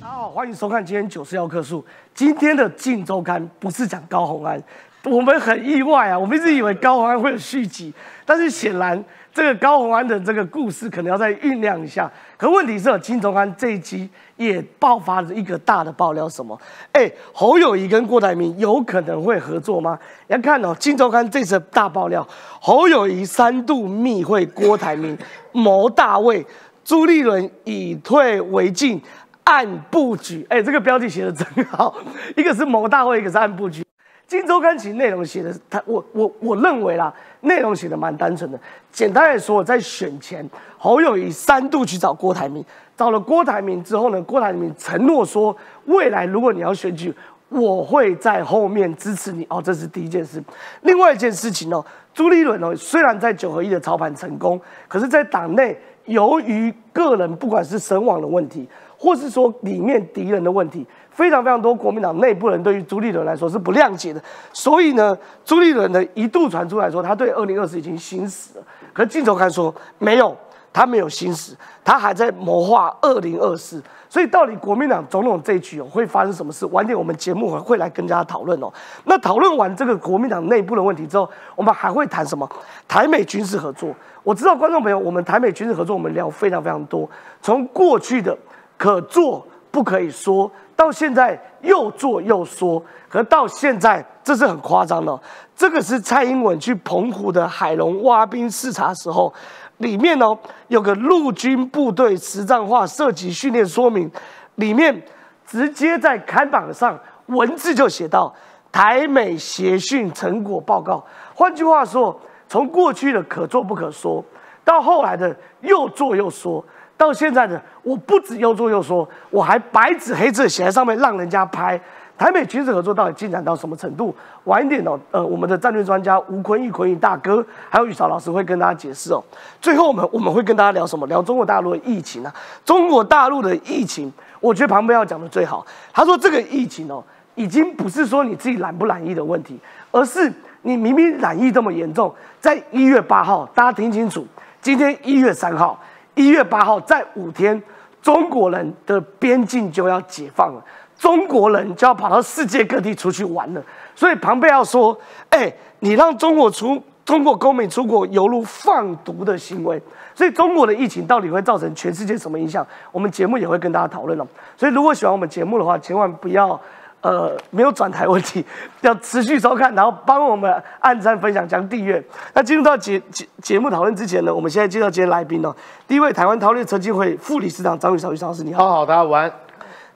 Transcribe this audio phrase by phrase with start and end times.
[0.00, 1.84] 大家好，欢迎收看今天九四幺棵树。
[2.14, 4.60] 今天的《镜周刊》不是讲高洪安，
[5.04, 7.92] 我们很意外啊，我们一直以为高洪安会有续集，
[8.24, 12.10] 但是显然这个高洪安的这个故事可能要再酝酿一下。
[12.36, 16.58] 可问题是，《金周刊》这一集也爆发了一个大的爆料，什么？
[16.92, 19.98] 哎，侯友谊跟郭台铭有可能会合作吗？
[20.28, 22.26] 你要看哦，《金周刊》这次大爆料，
[22.60, 25.18] 侯友谊三度密会郭台铭，
[25.52, 26.46] 谋大位，
[26.84, 29.00] 朱立伦以退为进，
[29.48, 30.46] 按布局。
[30.50, 31.94] 哎，这个标题写的真好，
[32.36, 33.82] 一个是谋大会，一个是按布局。
[34.26, 38.60] 《金周刊》其内容写的，他我我我认为啦，内容写的蛮单纯的。
[38.92, 42.62] 简单来说，在选前，侯友谊三度去找郭台铭，
[42.94, 45.56] 找了郭台铭之后呢，郭台铭承诺说，
[45.86, 47.14] 未来如果你要选举，
[47.48, 49.46] 我会在后面支持你。
[49.48, 50.44] 哦，这是第一件事。
[50.82, 58.68] 另外一件事情哦，朱立伦哦，虽然在九合一的操盘成功，可是，在党内由于个人不管是神往的问题，
[58.98, 60.86] 或是说里面敌人的问题。
[61.10, 68.64] 非常非常多国民党内部人对于朱立伦来说是不谅解的，所以呢，朱立伦呢一度传出来说他对二零二四已经心死了。
[68.92, 70.36] 可是镜头看说没有，
[70.72, 73.82] 他没有心死，他还在谋划二零二四。
[74.08, 76.64] 所以到底国民党总统这一局哦会发生什么事？
[76.66, 78.72] 晚点我们节目会来跟大家讨论哦。
[79.06, 82.48] 那讨论完这个国民党内部的问题之后，我们还会谈什么？
[82.86, 83.92] 台美军事合作。
[84.22, 87.10] 我知道观众朋友，我们台美军事合作我们聊非常非常多，
[87.42, 88.38] 从过去的
[88.78, 90.50] 可做不可以说。
[90.74, 95.20] 到现在又做又说，可到现在这是很夸张的。
[95.56, 99.34] 这个是蔡英文去澎湖的海龙挖冰视察时候，
[99.78, 104.08] 里面哦有个陆军部队实战化射击训练说明，
[104.54, 105.02] 里面
[105.44, 108.32] 直接在刊板上文字就写到
[108.70, 111.04] 台美协训成果报告。
[111.34, 114.24] 换句话说，从过去的可做不可说，
[114.64, 116.64] 到后来的又做又说。
[116.98, 121.80] 到现在呢我不止又做又说，我还白纸黑字写在上面，让人家拍
[122.18, 124.12] 台美军事合作到底进展到什么程度？
[124.44, 129.22] 晚一点哦，呃，我们的战略专家吴坤玉、坤玉大哥，还有宇潮老师会跟大家解释哦。
[129.62, 131.06] 最后我们我们会跟大家聊什么？
[131.06, 132.34] 聊中国大陆的疫情啊。
[132.64, 135.64] 中国大陆的疫情，我觉得旁边要讲的最好。
[135.92, 137.00] 他说这个疫情哦，
[137.36, 139.56] 已经不是说你自己染不染疫的问题，
[139.92, 144.26] 而是你明明染疫这么严重，在一月八号，大家听清楚，
[144.60, 145.78] 今天一月三号。
[146.18, 147.62] 一月八号，在五天，
[148.02, 150.60] 中国人的边境就要解放了，
[150.98, 153.62] 中国人就要跑到世界各地出去玩了。
[153.94, 154.98] 所以庞贝要说
[155.30, 159.80] ：“哎，你让中国出中国公民出国，犹如放毒的行为。”
[160.12, 162.66] 所以中国的疫情到底会造成全世界什么影响？
[162.90, 164.26] 我们节目也会跟大家讨论了。
[164.56, 166.60] 所以如果喜欢我们节目的话，千万不要。
[167.00, 168.44] 呃，没有转台问题，
[168.82, 172.02] 要持续收看，然后帮我们按赞、分享、加订阅。
[172.34, 175.54] 那进入到节节节目讨论之前呢，我们现在介绍今天来宾哦。
[175.86, 178.68] 第一位，台湾韬略基金会副理事长张宇超，宇超老师你好。
[178.68, 179.32] 好，大家午安。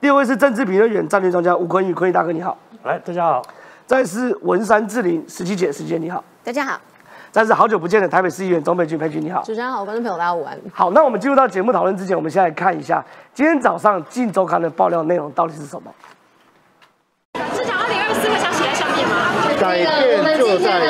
[0.00, 2.56] 第二位是政治评论员、战略专家吴坤宇，坤宇大哥你好。
[2.84, 3.42] 来，大家好。
[3.86, 6.22] 再是文山志玲，十七姐，十七姐你好。
[6.44, 6.80] 大家好。
[7.30, 9.40] 再是好久不见的台北市议员钟佩君，佩君你好。
[9.40, 10.56] 主持人好，观众朋友大家午安。
[10.72, 15.90] 好，那我们进入到节目讨论之前，我们先来看一下今天早上《镜周刊》的爆料内容到底是什么。
[19.62, 20.81] 改变就在。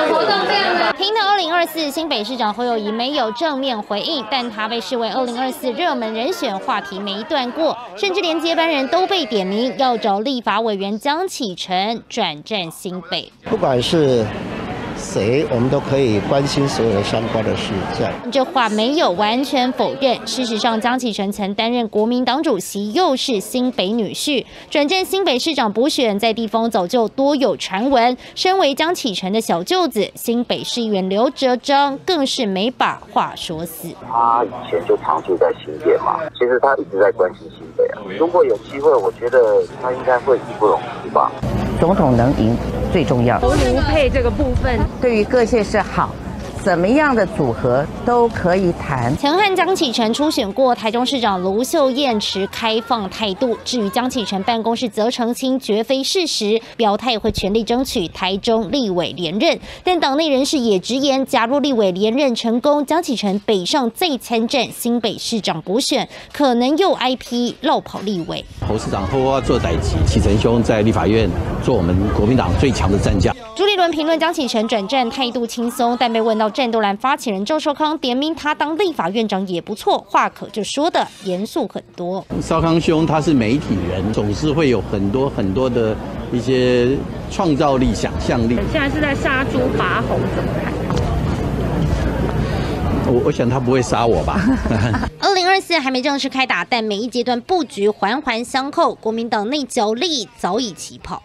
[0.97, 13.31] 听到二零二四新北市长侯友谊没有正面回应，但他被视为二零二四热门人选，话题没断过，甚至连接班人都被点名，要找立法委员江启臣转战新北。
[13.45, 14.25] 不管是。
[15.03, 18.11] 谁，我们都可以关心所有的相关的事项。
[18.31, 20.17] 这话没有完全否认。
[20.27, 28.17] 事实上，江启臣曾担任国民党主席，又是新北女婿，转战新北市长补选，在地方早就多有传闻。
[28.37, 33.89] 身为江启臣的小舅子，新北市议员刘哲章更是没把话说死。
[34.09, 37.99] 他以前就常住在新北嘛，其实他一直在关心新北啊。
[38.19, 41.33] 如果有机会，我觉得他应该会义不容辞吧。
[41.81, 42.57] 总统能赢
[42.93, 43.41] 最重要。
[43.41, 46.15] 头颅配这个部分，对于各县是好。
[46.63, 49.15] 怎么样的组合都可以谈。
[49.17, 59.59] 曾和江启臣初选过台中市长卢秀燕持开放态度，至于江启臣办公室则澄清绝非事实，表态会全力争取台中立委连任。
[59.83, 68.45] 但党内人士也直言，假如立委连任成功，江启臣北上再参战新北市长补选，可能又挨批绕跑立委。
[68.69, 71.29] 侯市长偷挖做歹旗，启臣兄在立法院
[71.65, 73.35] 做我们国民党最强的战将。
[73.57, 76.52] 朱立伦评论江启臣转战态度轻松，但被问到。
[76.53, 82.25] 战斗蓝发起人赵少康点名他当立法院长也不错，话可就说的严肃很多。
[82.41, 85.97] 少康兄他是媒体人，总是会有很多很多的
[86.33, 86.97] 一些
[87.31, 88.57] 创造力、想象力。
[88.71, 90.73] 现在是在杀猪拔猴，怎么看？
[93.05, 94.41] 我我想他不会杀我吧。
[95.21, 101.23] 二零二四还没正式开打，但每一阶段布局环环相扣，国民党内角力早已起跑。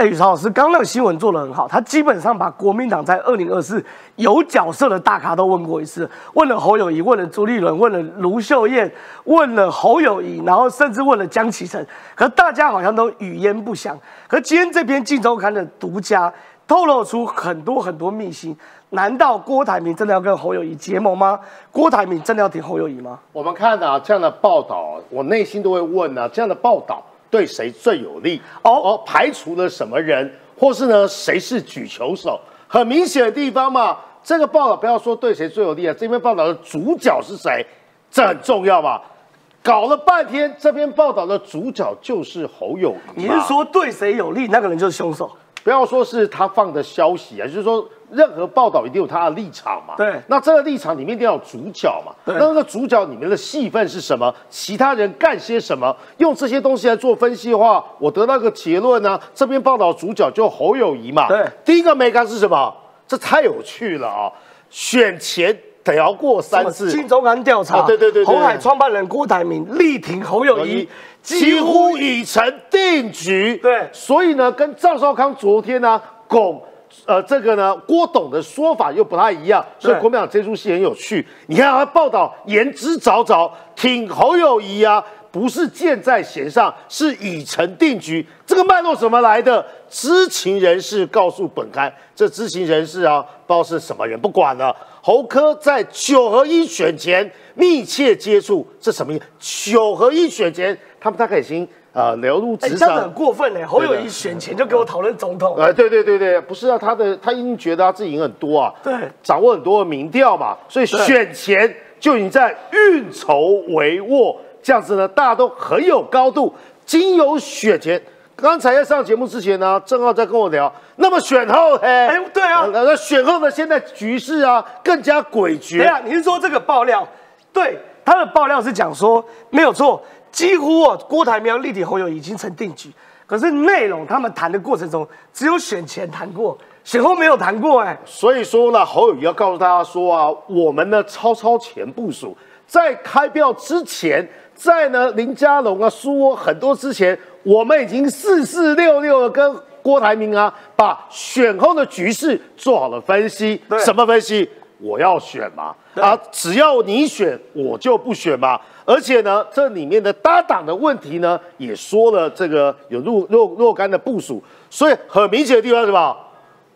[0.00, 3.84] 哎，宇超老师，刚那个新闻做得很好，他基本上把国民党在二零二四
[4.16, 8.90] 有角色的大咖都问过一次，问了侯友谊，问了朱立伦，问了卢秀燕，
[9.24, 13.94] 问了侯友谊，然后甚至问了江启臣，可大家好像都语焉不详。
[14.26, 16.32] 可今天这篇《镜周刊》的独家
[16.66, 18.56] 透露出很多很多秘辛，
[18.88, 21.38] 难道郭台铭真的要跟侯友谊结盟吗？
[21.70, 23.18] 郭台铭真的要挺侯友谊吗？
[23.34, 28.40] 我们看啊，这样的报道，我内心都会问啊，这样的报道对谁最有利？
[28.62, 32.40] 哦哦，排除了什么人，或是呢谁是举球手？
[32.66, 37.64] 很明显的地方嘛，这个报道不要说对谁最有利啊，这篇报道的主角是谁，
[38.10, 39.00] 这很重要嘛？
[39.62, 42.94] 搞了半天，这篇报道的主角就是侯友。
[43.14, 45.30] 你是说对谁有利，那个人就是凶手？
[45.62, 49.94] 不要说是他放的消息啊，就是说任何报道一定有他的立场嘛。
[49.96, 52.12] 对那这个立场里面一定要有主角嘛。
[52.24, 54.34] 对那那个主角里面的戏份是什么？
[54.48, 55.94] 其他人干些什么？
[56.18, 61.28] 用这些东西来做分析的话，我得到一个结论呢、这篇报道主角就侯友谊嘛。
[61.28, 62.74] 对第一个美感是什么？
[63.06, 64.30] 这太有趣了啊！
[64.70, 70.88] 选前得要过三次，金周刊调查，哦对对对对红海创办人郭台铭力挺侯友谊，
[71.20, 72.40] 几乎已成
[72.70, 73.56] 定局。
[73.60, 76.62] 对所以呢，跟赵少康昨天呢拱。
[77.06, 81.26] 呃，这个呢，郭董的说法又不太一样，所以对国民党这出戏很有趣。
[81.46, 88.26] 你看他报道言之凿凿，挺侯友谊啊，不是箭在弦上，是已成定局。
[88.44, 89.64] 这个脉络怎么来的？
[89.88, 94.74] 知情人士告诉本刊，这知情人士啊，不知道是什么人，不管了。
[95.02, 99.70] 侯科在九合一选前密切接触，这什么意思？
[99.72, 103.12] 九合一选前，他们大概已经呃流入哎，职这样子很场。
[103.12, 103.66] 过分哎！
[103.66, 113.38] 侯友谊选前就给我讨论总统，呃，对对对对，不是啊，他的他已经觉得他自己赢很多啊，对掌握很多的民调嘛，所以对选前就已经在运筹
[113.68, 116.54] 帷幄，这样子呢，大家都很有高度。
[116.86, 118.00] 经由选前，
[118.34, 125.84] 刚才在上节目之前呢，正好在跟我聊，那么选后，哎哎对啊那那选后呢，现在局势啊更加诡谲。
[125.84, 127.06] 下，你是说这个爆料？
[127.52, 130.02] 对，他的爆料是讲说没有错，
[130.32, 132.90] 几乎哦，郭台铭要力挺侯友已经成定局，
[133.26, 137.98] 可是内容他们谈的过程中，只有选前谈过，选后没有谈过哎。
[138.04, 142.36] 所以说呢，侯友谊要告诉大家说啊，我们呢超超前部署，
[142.66, 153.60] 在开票之前，在呢林佳龙啊、苏窝很多之前，我们已经四四六六的跟郭台铭啊，把选后的局势做好了分析。
[153.78, 154.48] 什么分析？
[154.80, 158.60] 我要选嘛，啊，只要你选，我就不选嘛。
[158.84, 166.16] 而且呢，这里面的搭档的问题呢，也说了这个有若若若干的部署，所以很明显的地方是什么？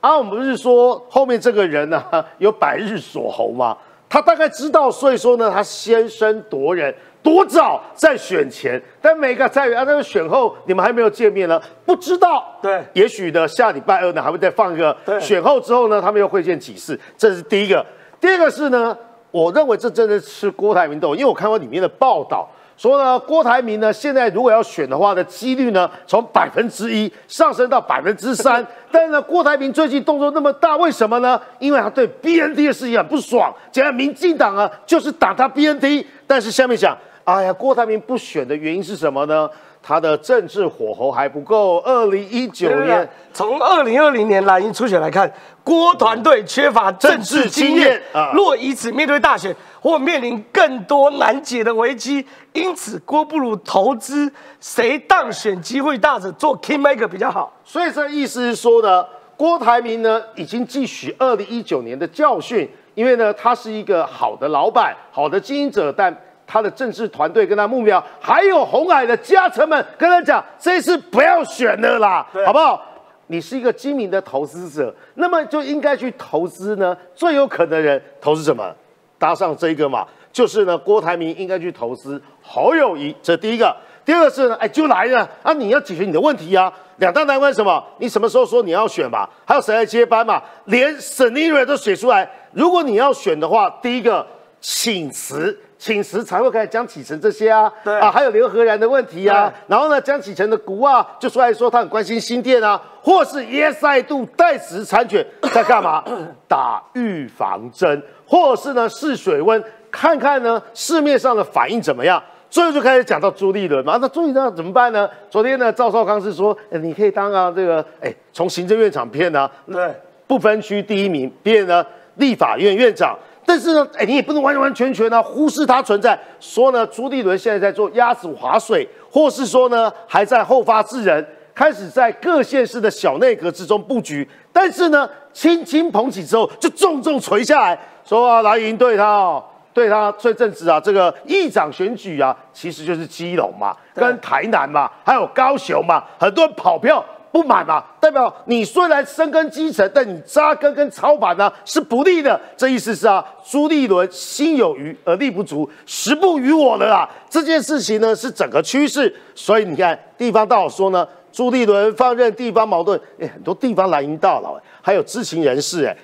[0.01, 2.03] 啊，我们不是说后面这个人呢、
[2.39, 3.77] 有百日锁喉吗？
[4.09, 12.45] 他大概知道，所以说呢，他先声夺人，多早在选前，但每个在于啊，那个选后你们还没有见面呢，不知道。
[12.61, 17.85] 对也许呢，下礼拜二呢还会再放一个对选后之后呢，他们又会见几次，这是第一个。
[18.21, 18.95] 第二个是呢，
[19.31, 22.47] 我认为这真的是郭台铭斗，因为我看过里面的报道。
[22.77, 28.67] 说呢，郭台铭呢，现在如果要选的话的几率呢，从百分之一上升到百分之三。
[28.91, 31.41] 但是呢，郭台铭最近动作那么大，为什么呢？
[31.61, 36.05] 因为他对 BNT 的事情很不爽，讲民进党啊就是打他 BNT。
[36.27, 39.49] 但是下面讲，哎呀，郭台铭不选的原因是什么呢？
[39.87, 41.79] 他的政治火候还不够。
[41.81, 45.31] 二零一九年，从二零二零年蓝营初选来看，
[45.63, 57.53] 郭团队缺乏政治经验验啊若以此面对大选，或面临更多难解的危机，因此郭不如投资谁当选机会大者做 kingmaker 比较好。
[57.63, 59.05] 所以这意思是说呢，
[59.37, 66.15] 郭台铭呢已经汲取二零一九年的教训，因为呢他是一个好的老板、好的经营者，但
[66.47, 72.83] 他的政治团队跟他目标，还有红海的家臣们跟他讲，这一次不要选了啦，好不好？
[73.29, 78.75] 你是一个精明的投资者，那么就应该去投资呢最有可能的人，投资什么？
[79.19, 83.75] 搭上这个嘛，就是呢，郭台铭应该去投资侯友谊，这第一个。
[84.05, 85.51] 第二个是呢，哎，就来了啊！
[85.55, 86.71] 你要解决你的问题啊。
[86.99, 87.83] 两大难关什么？
[87.97, 89.27] 你什么时候说你要选嘛？
[89.47, 90.43] 还有谁来接班嘛？
[90.67, 92.31] 连沈丽瑞都写出来。
[92.53, 94.27] 如果你要选的话，第一个
[94.61, 99.53] 请辞，请时才会开始江启臣这些啊，对啊，还有刘和然的问题啊。
[99.67, 105.23] 然后呢，江启臣的股啊，就出来说他很关心新店啊，或是耶赛度代持参选
[105.53, 106.03] 在干嘛？
[106.49, 112.23] 打预防针，或者是呢试水温，看看呢市面上的反应怎么样。
[112.49, 115.07] 最后就开始讲到朱立伦嘛，那朱立伦怎么办呢？
[115.29, 119.95] 昨天呢，赵少康是说，呃你可以当啊这个，哎，从行政院长变啊，对，
[120.27, 123.15] 不分区第一名变呢立法院院长。
[123.47, 126.19] 但是呢，哎，你也不能完完全全呢忽视它存在。
[126.41, 134.29] 说呢，朱立伦现在在做鸭子划水，或是说呢，还在后发制人，开始在各县市的小内阁之中布局。
[134.53, 139.45] 但是呢，轻轻捧起之后，就重重垂下来，说啊，蓝营对他哦。
[139.75, 152.41] 对他这阵子啊，这个议长选举啊，其实就是基隆嘛，跟台南嘛，还有高雄嘛，很多人跑票不满嘛，代表你虽然深耕基层，但你扎根跟操盘呢是不利的。
[152.57, 157.11] 这意思是啊，朱立伦心有余而力不足，时不与我了啊。
[157.29, 165.97] 这件事情呢是整个趋势，所以你看地方大佬说呢，朱立伦放任地方矛盾，哎，很多地方蓝营大佬，还有知情人士，哎。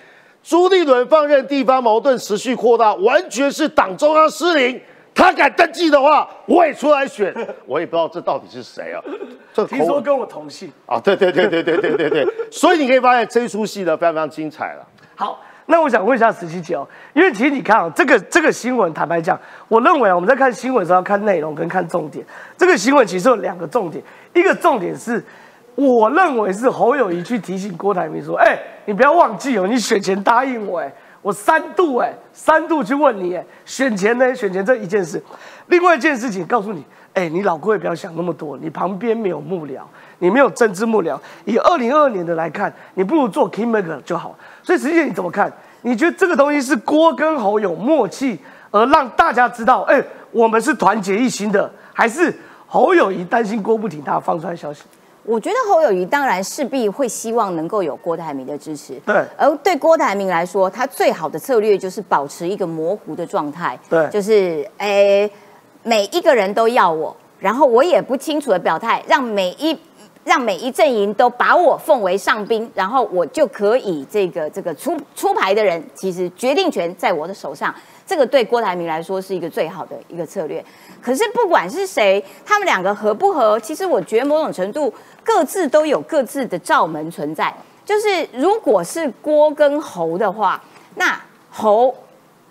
[0.42, 4.80] 朱立伦放任地方矛盾持续扩大，完全是党中央失灵。
[5.20, 7.34] 他敢登记的话，我也出来选。
[7.66, 9.02] 我也不知道这到底是谁啊？
[9.52, 10.98] 这听说跟我同姓啊？
[10.98, 12.26] 对对对对对对对对。
[12.50, 14.86] 所以你可以发现这一出戏呢，非常非常精彩了。
[15.14, 22.24] 好，那我想问一下十七姐哦，因为其实你看啊，这个这个新闻，坦白讲，我认为啊，我们在看新闻的时候要看内容跟看重点。
[22.56, 25.22] 这个新闻其实有两个重点，一个重点是。
[25.76, 35.22] 我认为是侯友谊去提醒郭台铭说：“哎，你不要忘记哦，你选前答应我，哎，我三度，哎，三度去问你，哎，选钱呢，选钱这一件事，
[35.66, 39.80] 另外一件事情告诉你，哎，你老郭也不要想那么多，你旁边没有幕僚，
[40.18, 44.34] 你没有政治幕僚，以二零二二年的来看，你不如做 Kingmaker 就好。
[44.62, 45.52] 所以实际上你怎么看？
[45.82, 48.38] 你觉得这个东西是郭跟侯有默契，
[48.70, 52.34] 而让大家知道，哎，我们是团结一心的，还是
[52.66, 54.84] 侯友谊担心郭不挺他放出来消息？”
[55.22, 59.22] 我觉得侯友谊当然势必会希望能够有郭台铭的支持，对。
[59.36, 64.08] 而对郭台铭来说，他最好的策略就是保持一个模糊的状态，对。
[64.08, 65.30] 就是诶，
[65.82, 69.78] 每一个人都要我，然后我也不清楚的表态，让每一
[70.24, 77.74] 让每一阵营都把我奉为上宾，然后我就可以这个这个出出牌的人，其实决定权在我的手上。
[78.10, 80.64] 这个对郭台铭来说是一个最好的一个策略。
[81.00, 84.92] 可是不管是谁，他们两个合不合，其实我觉得某种程度。
[85.22, 90.60] 各自都有各自的罩门存在，就是如果是郭跟侯的话，
[90.94, 91.14] 那
[91.50, 91.94] 侯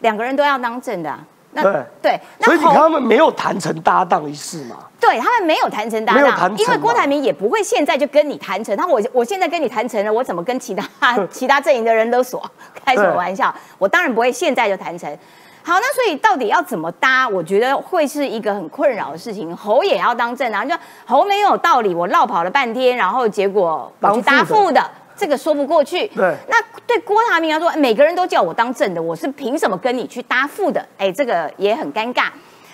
[0.01, 1.19] 两个人都要当正的，
[1.51, 1.63] 那
[1.99, 4.77] 对，所以你看他们没有谈成搭档一事嘛？
[4.99, 12.39] 对他们没有谈成搭档，因为郭台铭也不会现在就跟你谈成，他我我现在跟你谈成了，我怎么跟其他其他阵营的人都说
[12.85, 13.53] 开什么玩笑？
[13.79, 15.11] 我当然不会现在就谈成。
[15.69, 17.29] 好，那所以到底要怎么搭？
[17.29, 19.55] 我觉得会是一个很困扰的事情。
[19.55, 20.73] 侯也要当正啊，就
[21.05, 24.83] 侯没有道理，我绕跑了半天，然后结果我去搭副的，
[25.15, 26.07] 这个说不过去。
[26.07, 30.83] 对，那对郭台铭来说，每个人都叫我当正的，我是凭什么跟你去搭副的？
[30.97, 32.29] 哎，这个也很尴尬。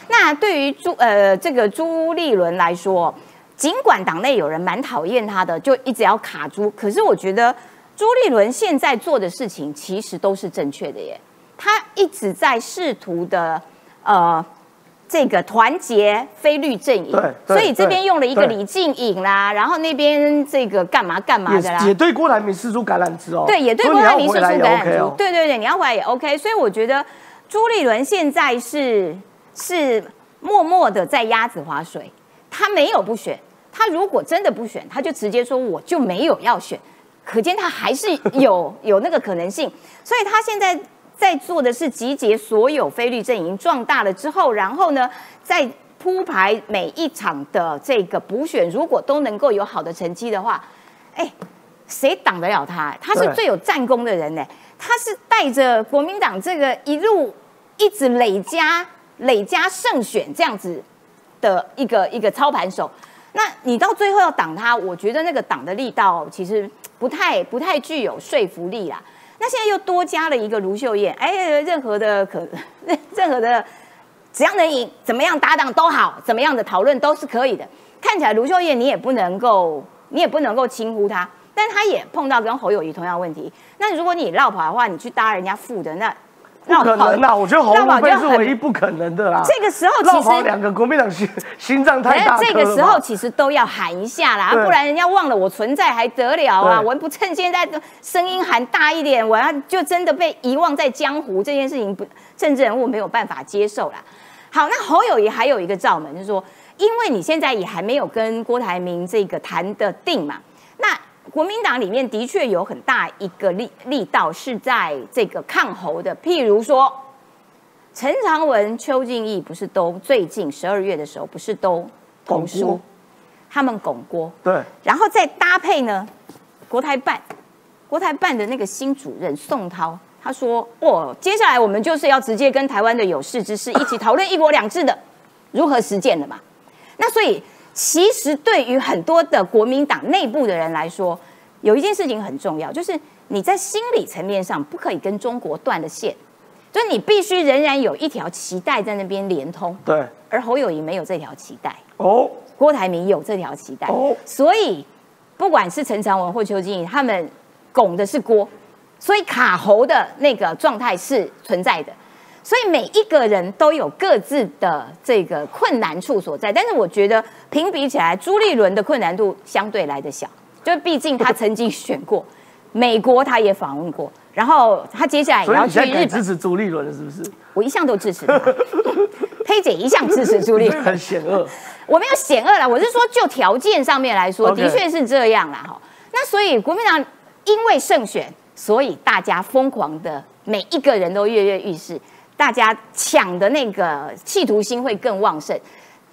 [0.08, 3.14] 那对于朱呃这个朱立伦来说，
[3.58, 7.54] 尽管党内有人蛮讨厌他的，就一直要卡朱，可是我觉得
[7.98, 11.20] 朱立伦现在做的事情其实都是正确的耶。
[11.58, 13.62] 他一直在试图的，
[14.04, 14.44] 呃，
[15.08, 17.12] 这个团结非律阵营，
[17.48, 27.06] 所以这边用了一个李静颖啦，然后那边这个干嘛干嘛的啦，也对郭台铭施出橄榄枝哦，对，也对郭台铭施出橄榄枝，对对对，你要回来也 OK，所以我觉得
[27.48, 29.16] 朱立伦现在是
[29.54, 30.04] 是
[30.42, 32.12] 默默的在鸭子划水，
[32.50, 33.40] 他没有不选，
[33.72, 36.78] 他如果真的不选，他就直接说我就没有要选，
[37.24, 39.72] 可见他还是有有那个可能性，
[40.04, 40.78] 所以他现在。
[41.18, 45.10] 在做的是集结所有菲律阵营壮大了之后，然后呢，
[45.44, 45.68] 再
[45.98, 50.64] 铺排每一场的这个补选，如果都能够有好的成绩的话，
[51.16, 51.32] 哎，
[51.88, 52.96] 谁挡得了他？
[53.02, 54.46] 他是最有战功的人呢，
[54.78, 57.34] 他是带着国民党这个一路
[57.78, 58.86] 一直累加
[59.20, 60.84] 累加胜选这样子
[61.40, 62.92] 的一个一个操盘手。
[63.32, 66.70] 那你到最后要挡他，我觉得那个挡的力道其实
[67.00, 69.02] 不太不太具有说服力啦。
[69.46, 72.40] 他现在又多加了一个卢秀燕，哎，任何的可，
[72.84, 73.64] 任 任何的
[74.34, 77.64] 只要能赢，怎么样搭档都好，怎么样的讨论都是可以的。
[78.02, 83.54] 看起来卢秀燕你也不能够，你也不能够轻忽她，但她也碰到跟侯友谊同样问题。
[83.78, 86.12] 那如果你绕跑的话，你去搭人家副的那。
[86.66, 87.36] 不可能啦！
[87.36, 89.42] 我觉得侯友谊是唯一不可能的啦。
[89.46, 96.82] 这个时候其实两个国民党心心脏太大这个时候其实都要喊一下啦，不然人家忘了我存在还得了啊！
[96.82, 102.06] 我不趁现在的声音喊大一点，我要就真的被遗忘在江湖这件事情，不
[102.36, 103.98] 政治人物没有办法接受啦。
[104.52, 106.44] 好，那侯友谊还有一个罩门，就是说，
[106.78, 110.38] 因为你现在也还没有跟郭台铭这个谈的定嘛，
[110.78, 110.88] 那。
[111.32, 116.92] 国民党里面的确有很大一个力力道是在这个抗侯的，譬如说
[117.94, 121.88] 陈长文、邱敬义不是都最近十二月的时候不是都
[122.26, 122.80] 拱书，
[123.50, 126.08] 他们拱郭，对，然后再搭配呢
[126.70, 127.22] 国台办，
[127.88, 134.98] 国台办的那个新主任宋涛，他说：“哦，接下来我们就是要直接跟台湾的有识之士一起讨论一国两制的
[135.52, 136.40] 如何实践的嘛。”
[136.98, 137.42] 那所以
[137.76, 141.20] 其实对于很多的国民党内部的人来说，
[141.60, 146.16] 有一件事情很重要，就是你在心理层面上不可以跟中国断了线，
[146.72, 149.78] 就是你必须仍然有一条脐带在那边连通。
[149.84, 151.76] 对，而侯友谊没有这条脐带。
[151.98, 153.88] 哦，郭台铭有这条脐带。
[153.88, 154.86] 哦，所以
[155.36, 157.30] 不管是陈长文或邱金怡，他们
[157.74, 158.48] 拱的是郭，
[159.00, 161.92] 所以卡侯的那个状态是存在的。
[162.46, 170.30] 所以每一个人都有各自的这个困难处所在，但是我觉得评比起来，朱立伦的困难度相对来的小，
[170.64, 172.24] 就毕竟他曾经选过
[172.72, 177.24] 美国，他也访问过，然后他接下来也要去日本支持朱立伦是不是？
[177.56, 178.38] 我一向都支持他，
[179.44, 181.48] 佩姐一向支持朱立伦，很险恶。
[181.88, 185.82] 我没有险恶啦，我是说就条件上面来说，的确是这样啦哈。
[186.14, 187.04] 那所以国民党
[187.46, 192.00] 因为胜选，所以大家疯狂的每一个人都跃跃欲试。
[192.38, 195.58] 大家抢的那个企图心会更旺盛，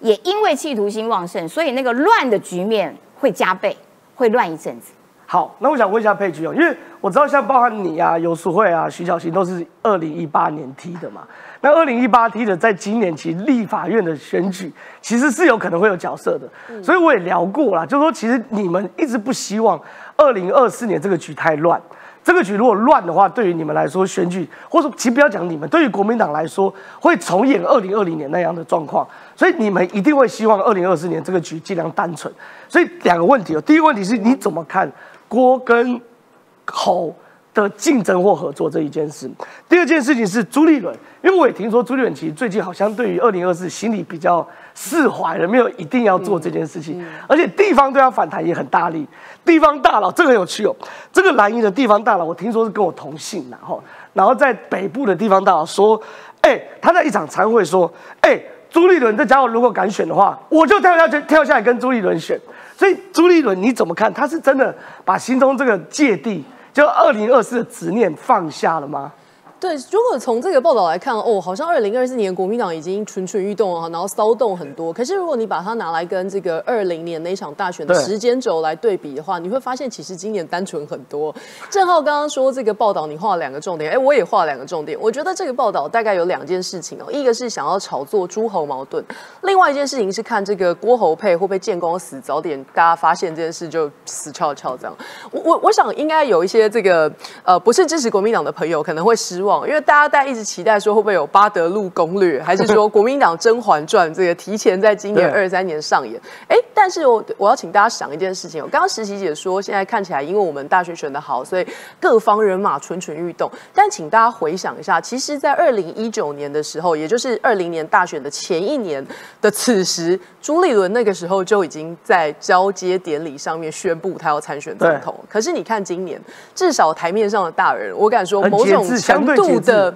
[0.00, 3.76] 也因为企图心旺盛，所以那个乱的局面会加倍，
[4.14, 4.92] 会乱一阵子。
[5.26, 11.22] 好，那我想问一下佩菊哦，因为我知道像包含你啊、游淑慧啊、徐小琴都是二零一八年踢的嘛。
[11.62, 19.80] 那二零一八踢的，在今年其实立法院的选举其实是有可能会有角色的，所以我也聊过了，就是说其实你们一直不希望
[20.16, 21.80] 二零二四年这个局太乱。
[22.24, 32.32] 这个局如果乱的话，对于你们来说选举，或者说其实不要讲你们，对于国民党来说会重演二零二零年那样的状况，所以你们一定会希望二零二四年这个局尽量单纯。
[32.68, 34.90] 所以两个问题哦，第一个问题是你怎么看
[35.28, 36.00] 郭跟
[36.66, 37.14] 侯？
[37.54, 39.30] 的竞争或合作这一件事，
[39.68, 49.06] 第二件事情是朱立伦，因为我也听说朱立伦其实最近好像对于二零二四心里比较释怀了，没有一定要做这件事情，而且地方对他反弹也很大力。
[49.44, 50.74] 地方大佬这个很有趣哦，
[51.12, 53.82] 这个蓝营的地方大佬，我听说是跟我同姓然后
[54.14, 56.00] 然后在北部的地方大佬说，
[56.40, 57.92] 哎，他在一场参会说，
[58.22, 58.40] 哎，
[58.70, 62.40] 朱立伦这家伙如果敢选的话，我就跳下去跳下来跟朱立伦选。
[62.78, 64.12] 所以朱立伦你怎么看？
[64.12, 66.42] 他是真的把心中这个芥蒂？
[66.72, 69.12] 就二零二四的执念放下了吗？
[69.62, 74.92] 对，如果从这个报道来看，哦，好像二零二四年国民党已经蠢蠢欲动啊，然后骚动很多。
[74.92, 81.32] 可是如果你把它拿来跟这个二零年那场大选的时间轴来对比的话，你会发现其实今年单纯很多。
[81.70, 84.98] 郑浩刚刚说这个报道，你画了两个重点，哎，我也画了两个重点。
[85.00, 89.04] 我觉得这个报道大概有两件事情哦，一个是想要炒作诸侯矛盾，
[89.42, 94.96] 另外一件事情是看这个郭侯配会不会见光死，早点大家发现这件事就死翘翘这样。
[95.30, 97.08] 我我我想应该有一些这个
[97.44, 99.51] 呃不是支持国民党的朋友可能会失望。
[99.66, 106.20] 因为大家在一直期待说会不会有巴德路攻略，还是说国民党《甄嬛传》这个提前在今年二三年上演？
[106.48, 108.62] 哎，但是我我要请大家想一件事情。
[108.62, 111.66] 我刚刚实习姐说，现在看起来因为我们大学选的好，所以
[112.00, 113.50] 各方人马蠢蠢欲动。
[113.74, 119.06] 但请大家回想一下，其实，在二零一九年的时候，也就是二零年大选的前一年
[119.40, 125.14] 的此时，朱立伦那个时候就已经在交接典礼上面宣布他要参选总统。
[125.28, 126.20] 可是你看今年，
[126.54, 129.41] 至少台面上的大人，我敢说某种程度。
[129.42, 129.94] 度的。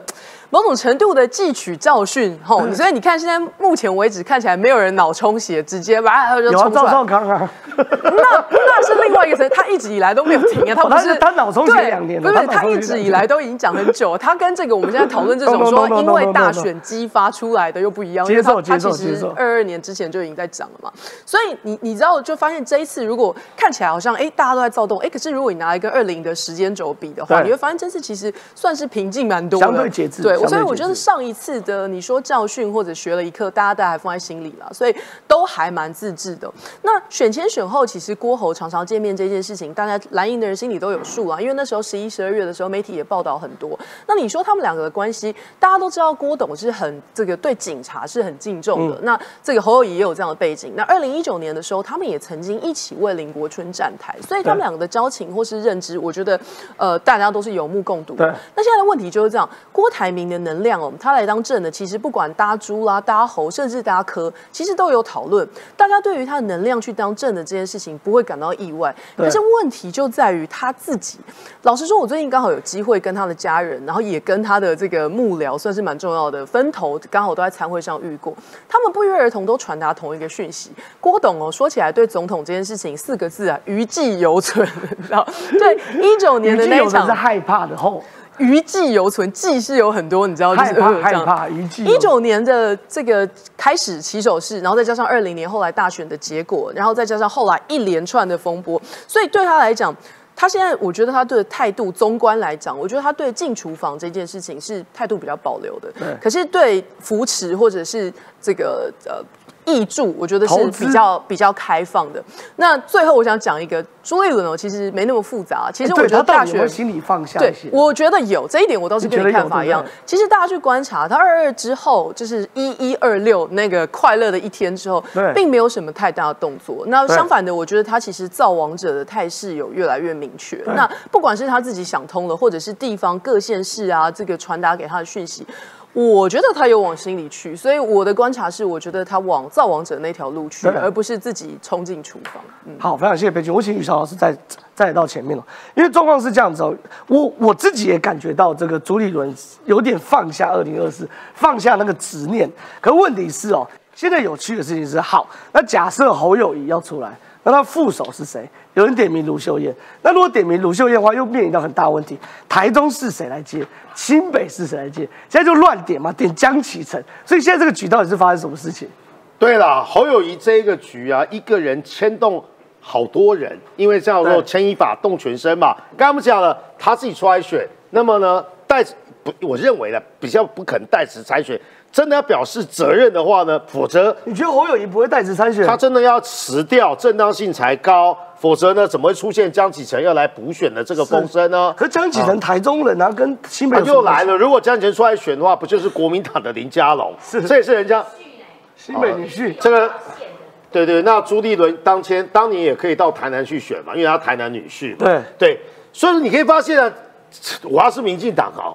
[0.50, 6.82] 某种程度的汲取教训，吼，所以你看，现在目前为止看起来没有人脑充血，直接哇就冲出来。
[6.82, 20.92] 赵少康啊，那那是另外一个层，他一直以来都没有停啊，他不是他脑充血两年，不是他一直以来都已经讲很久，他跟这个我们现在讨论这种说 因为大选激发出来的又不一样，因为他他其实二二年之前就已经在讲了嘛，
[21.24, 30.36] 所以你你知道就发现这一次如果看起来好像哎大家都在躁动，哎可是如果你拿一个二零的时间轴比的话，你会发现这次其实算是平静蛮多，相对节制，对。
[30.49, 34.94] 所以我觉得上一次的你说教训或者学了一课，大家都还放在心里了，所以
[35.29, 36.53] 都还蛮自制的。
[36.83, 41.40] 那选前选后，其实郭侯常常见面这件事情，大家蓝营的人心里都有数啊。
[41.40, 43.79] 因为那时候十一、十二月的时候，媒体也报道很多。
[44.07, 48.99] 那你说他们两个的关系，大家都知道郭董是很这个对警察是很敬重的。
[49.03, 50.72] 那这个侯友谊也有这样的背景。
[50.77, 56.38] 那二零一九年的时候，他们也曾经一起为林国春站台，所以他们两个的交情或是认知，我觉得
[56.77, 58.14] 呃大家都是有目共睹。
[58.14, 58.27] 对。
[58.55, 60.26] 那现在的问题就是这样，郭台铭。
[60.29, 65.47] 的能量哦，他来当正的，其实不管搭猪啦、搭猴，甚至搭科，其实都有讨论。
[65.77, 68.95] 大家对于他的能量去当正的这件事情，不会感到意外。
[69.17, 71.19] 可是问题就在于他自己。
[71.62, 78.35] 老实说，我最近刚好有机会跟他的家人，然后也跟他的这个幕僚，算是蛮重要的分头，刚好都在参会上遇过。
[78.69, 84.67] 他们不约而同都传达同一个讯息：郭董哦，说起来对总统这件事情四个字啊，余悸犹存。
[85.09, 85.27] 然后
[85.59, 88.03] 对一九年的那一场是害怕的后。
[88.38, 91.85] 余悸犹存，记是有很多，你知道，就是害怕余悸。
[91.85, 99.94] 一九年的这个开始起手式，然后再加上二零年后来大选的结果，然后再加上后来一连串的风波，所以对他来讲，
[100.35, 105.90] 他现在我觉得他的态度，综观来讲，我觉得他对进厨房这件事情是态度比较保留的。
[105.99, 109.25] 对可是对扶持或者是这个呃
[109.66, 112.22] 益助，我觉得是比较比较开放的。
[112.57, 115.70] 那最后我想讲一个朱立伦哦，其实没那么复杂。
[115.70, 117.68] 其实我觉得大学心里放下对一些，？
[117.72, 119.92] 我觉得有这一点，我倒是跟你看法一样对对。
[120.07, 126.85] 其实大家去观察，他二二之后，就是一一二六那个快乐的一天之后对，并没有什么太大的动作。
[126.87, 130.62] 那相反的，我觉得他其实造王者的态势有越来越明确。
[130.66, 135.46] 那不管是他自己想通了，或者是地方各县市啊，这个传达给他的讯息。
[135.96, 142.35] 我觉得他有往心里去，所以我的观察是，我觉得他往造王者那条路去，而不是自己冲进厨房。
[142.66, 143.50] 嗯，好，非常谢谢裴军。
[143.50, 144.37] 我请宇潮老师再
[144.74, 145.42] 再到前面了，
[145.74, 152.46] 因为状况是这样子哦，我我自己也感觉到这个朱立伦有点放下二零二四，放下那个执念。
[152.78, 158.44] 可问题是哦，现在有趣的事情是，好，那假设侯友谊要出来，那他副手是谁？
[158.74, 163.64] 有人点名卢秀燕，那如果点名卢秀燕的话，又面临到很大问题，台中是谁来接？
[163.94, 165.09] 新北是谁来接？
[165.28, 167.00] 现在就乱点嘛，点江启臣。
[167.24, 168.88] 所以现在这个局到底是发生什么事情？
[169.38, 172.44] 对了，侯友谊这一个局啊，一个人牵动
[172.80, 175.72] 好多人，因为叫做对牵一发动全身嘛。
[175.96, 178.85] 刚刚我们讲了，他自己出来选，那么呢，代
[179.22, 181.61] 不，我认为呢，比较不可能代持参选。
[181.92, 185.66] 真的要表示责任的话呢，否则你觉得侯友谊不会代职参选？
[185.66, 191.72] 他真的要辞掉，正当性才高，否则呢，怎么会出现江启臣要来补选的这个风声呢？
[191.75, 194.37] 可江启臣台中人啊，跟新北又来了。
[194.37, 197.14] 如果江启臣出来选的话，不就是国民党的林佳龙？
[197.22, 198.05] 是这也是人家
[198.77, 199.55] 新北女婿。
[199.59, 199.90] 这个，
[200.70, 204.96] 对对，那朱立伦当天当年也可以到台南去选嘛，因为他台南女婿嘛。
[204.99, 205.61] 对对，
[205.94, 206.92] 所以你可以发现啊，
[207.62, 208.68] 我要是民进党啊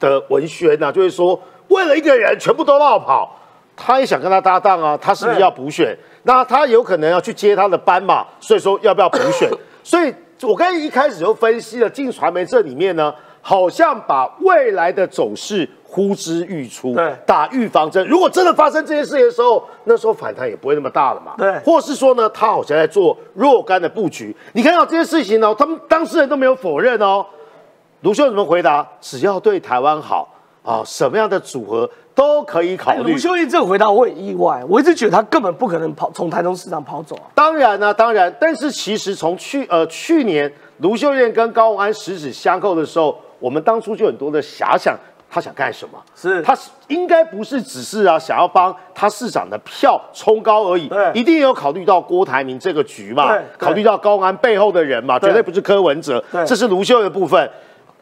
[0.00, 1.38] 的文宣呢、啊，就会说
[1.72, 3.36] 为了一个人全部都绕跑，
[3.76, 5.96] 他也想跟他搭档啊，他是不是要补选？
[6.24, 9.50] 那他有可能要去接他的班嘛，所以说要不要补选？
[9.82, 18.06] 所以我刚才一开始就分析了，进传媒这里面呢，好像把未来的走势呼之欲出，对打预防针。
[18.06, 21.34] 如果真的发生这些事情的时候，那时候反弹也不会那么大了嘛。
[21.36, 24.34] 对或是说呢，他好像在做若干的布局。
[24.52, 27.26] 你看到这些事情呢，他们当事人都没有否认哦。
[28.02, 28.86] 卢秀怎么回答？
[29.00, 30.31] 只要对台湾好
[30.62, 33.18] 啊，什么样的组合都可以考虑哎卢。
[33.18, 37.26] 秀燕这个回答我很意外，我一直觉得他根本不可能跑从台中市场跑走啊。
[37.34, 44.96] 当然呢、当然，但是其实从去呃去年卢秀燕跟高虹安十指相扣的时候，我们当初就很多的遐想，
[45.28, 45.98] 他想干什么？
[46.14, 57.50] 是他是应该不是只是啊想要帮他市长的票冲高而已对，一定有考虑到郭台铭这个局嘛考虑到高虹安背后的人嘛，对绝对不是柯文哲对，这是卢秀燕的部分。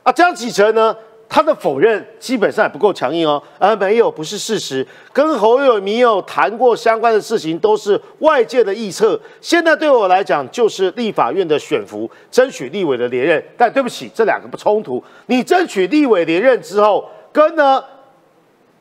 [0.03, 0.97] 啊，江启臣呢？
[1.33, 9.19] 他的否认基本上也不够强硬哦，而没有不是事实，跟侯友谊有谈过相关的事情，都是外界的臆测。
[9.41, 13.41] 现在对我来讲，就是立法院的选服，争取立委的连任。
[13.57, 15.03] 但对不起，这两个不冲突。
[15.27, 17.81] 你争取立委连任之后，跟呢，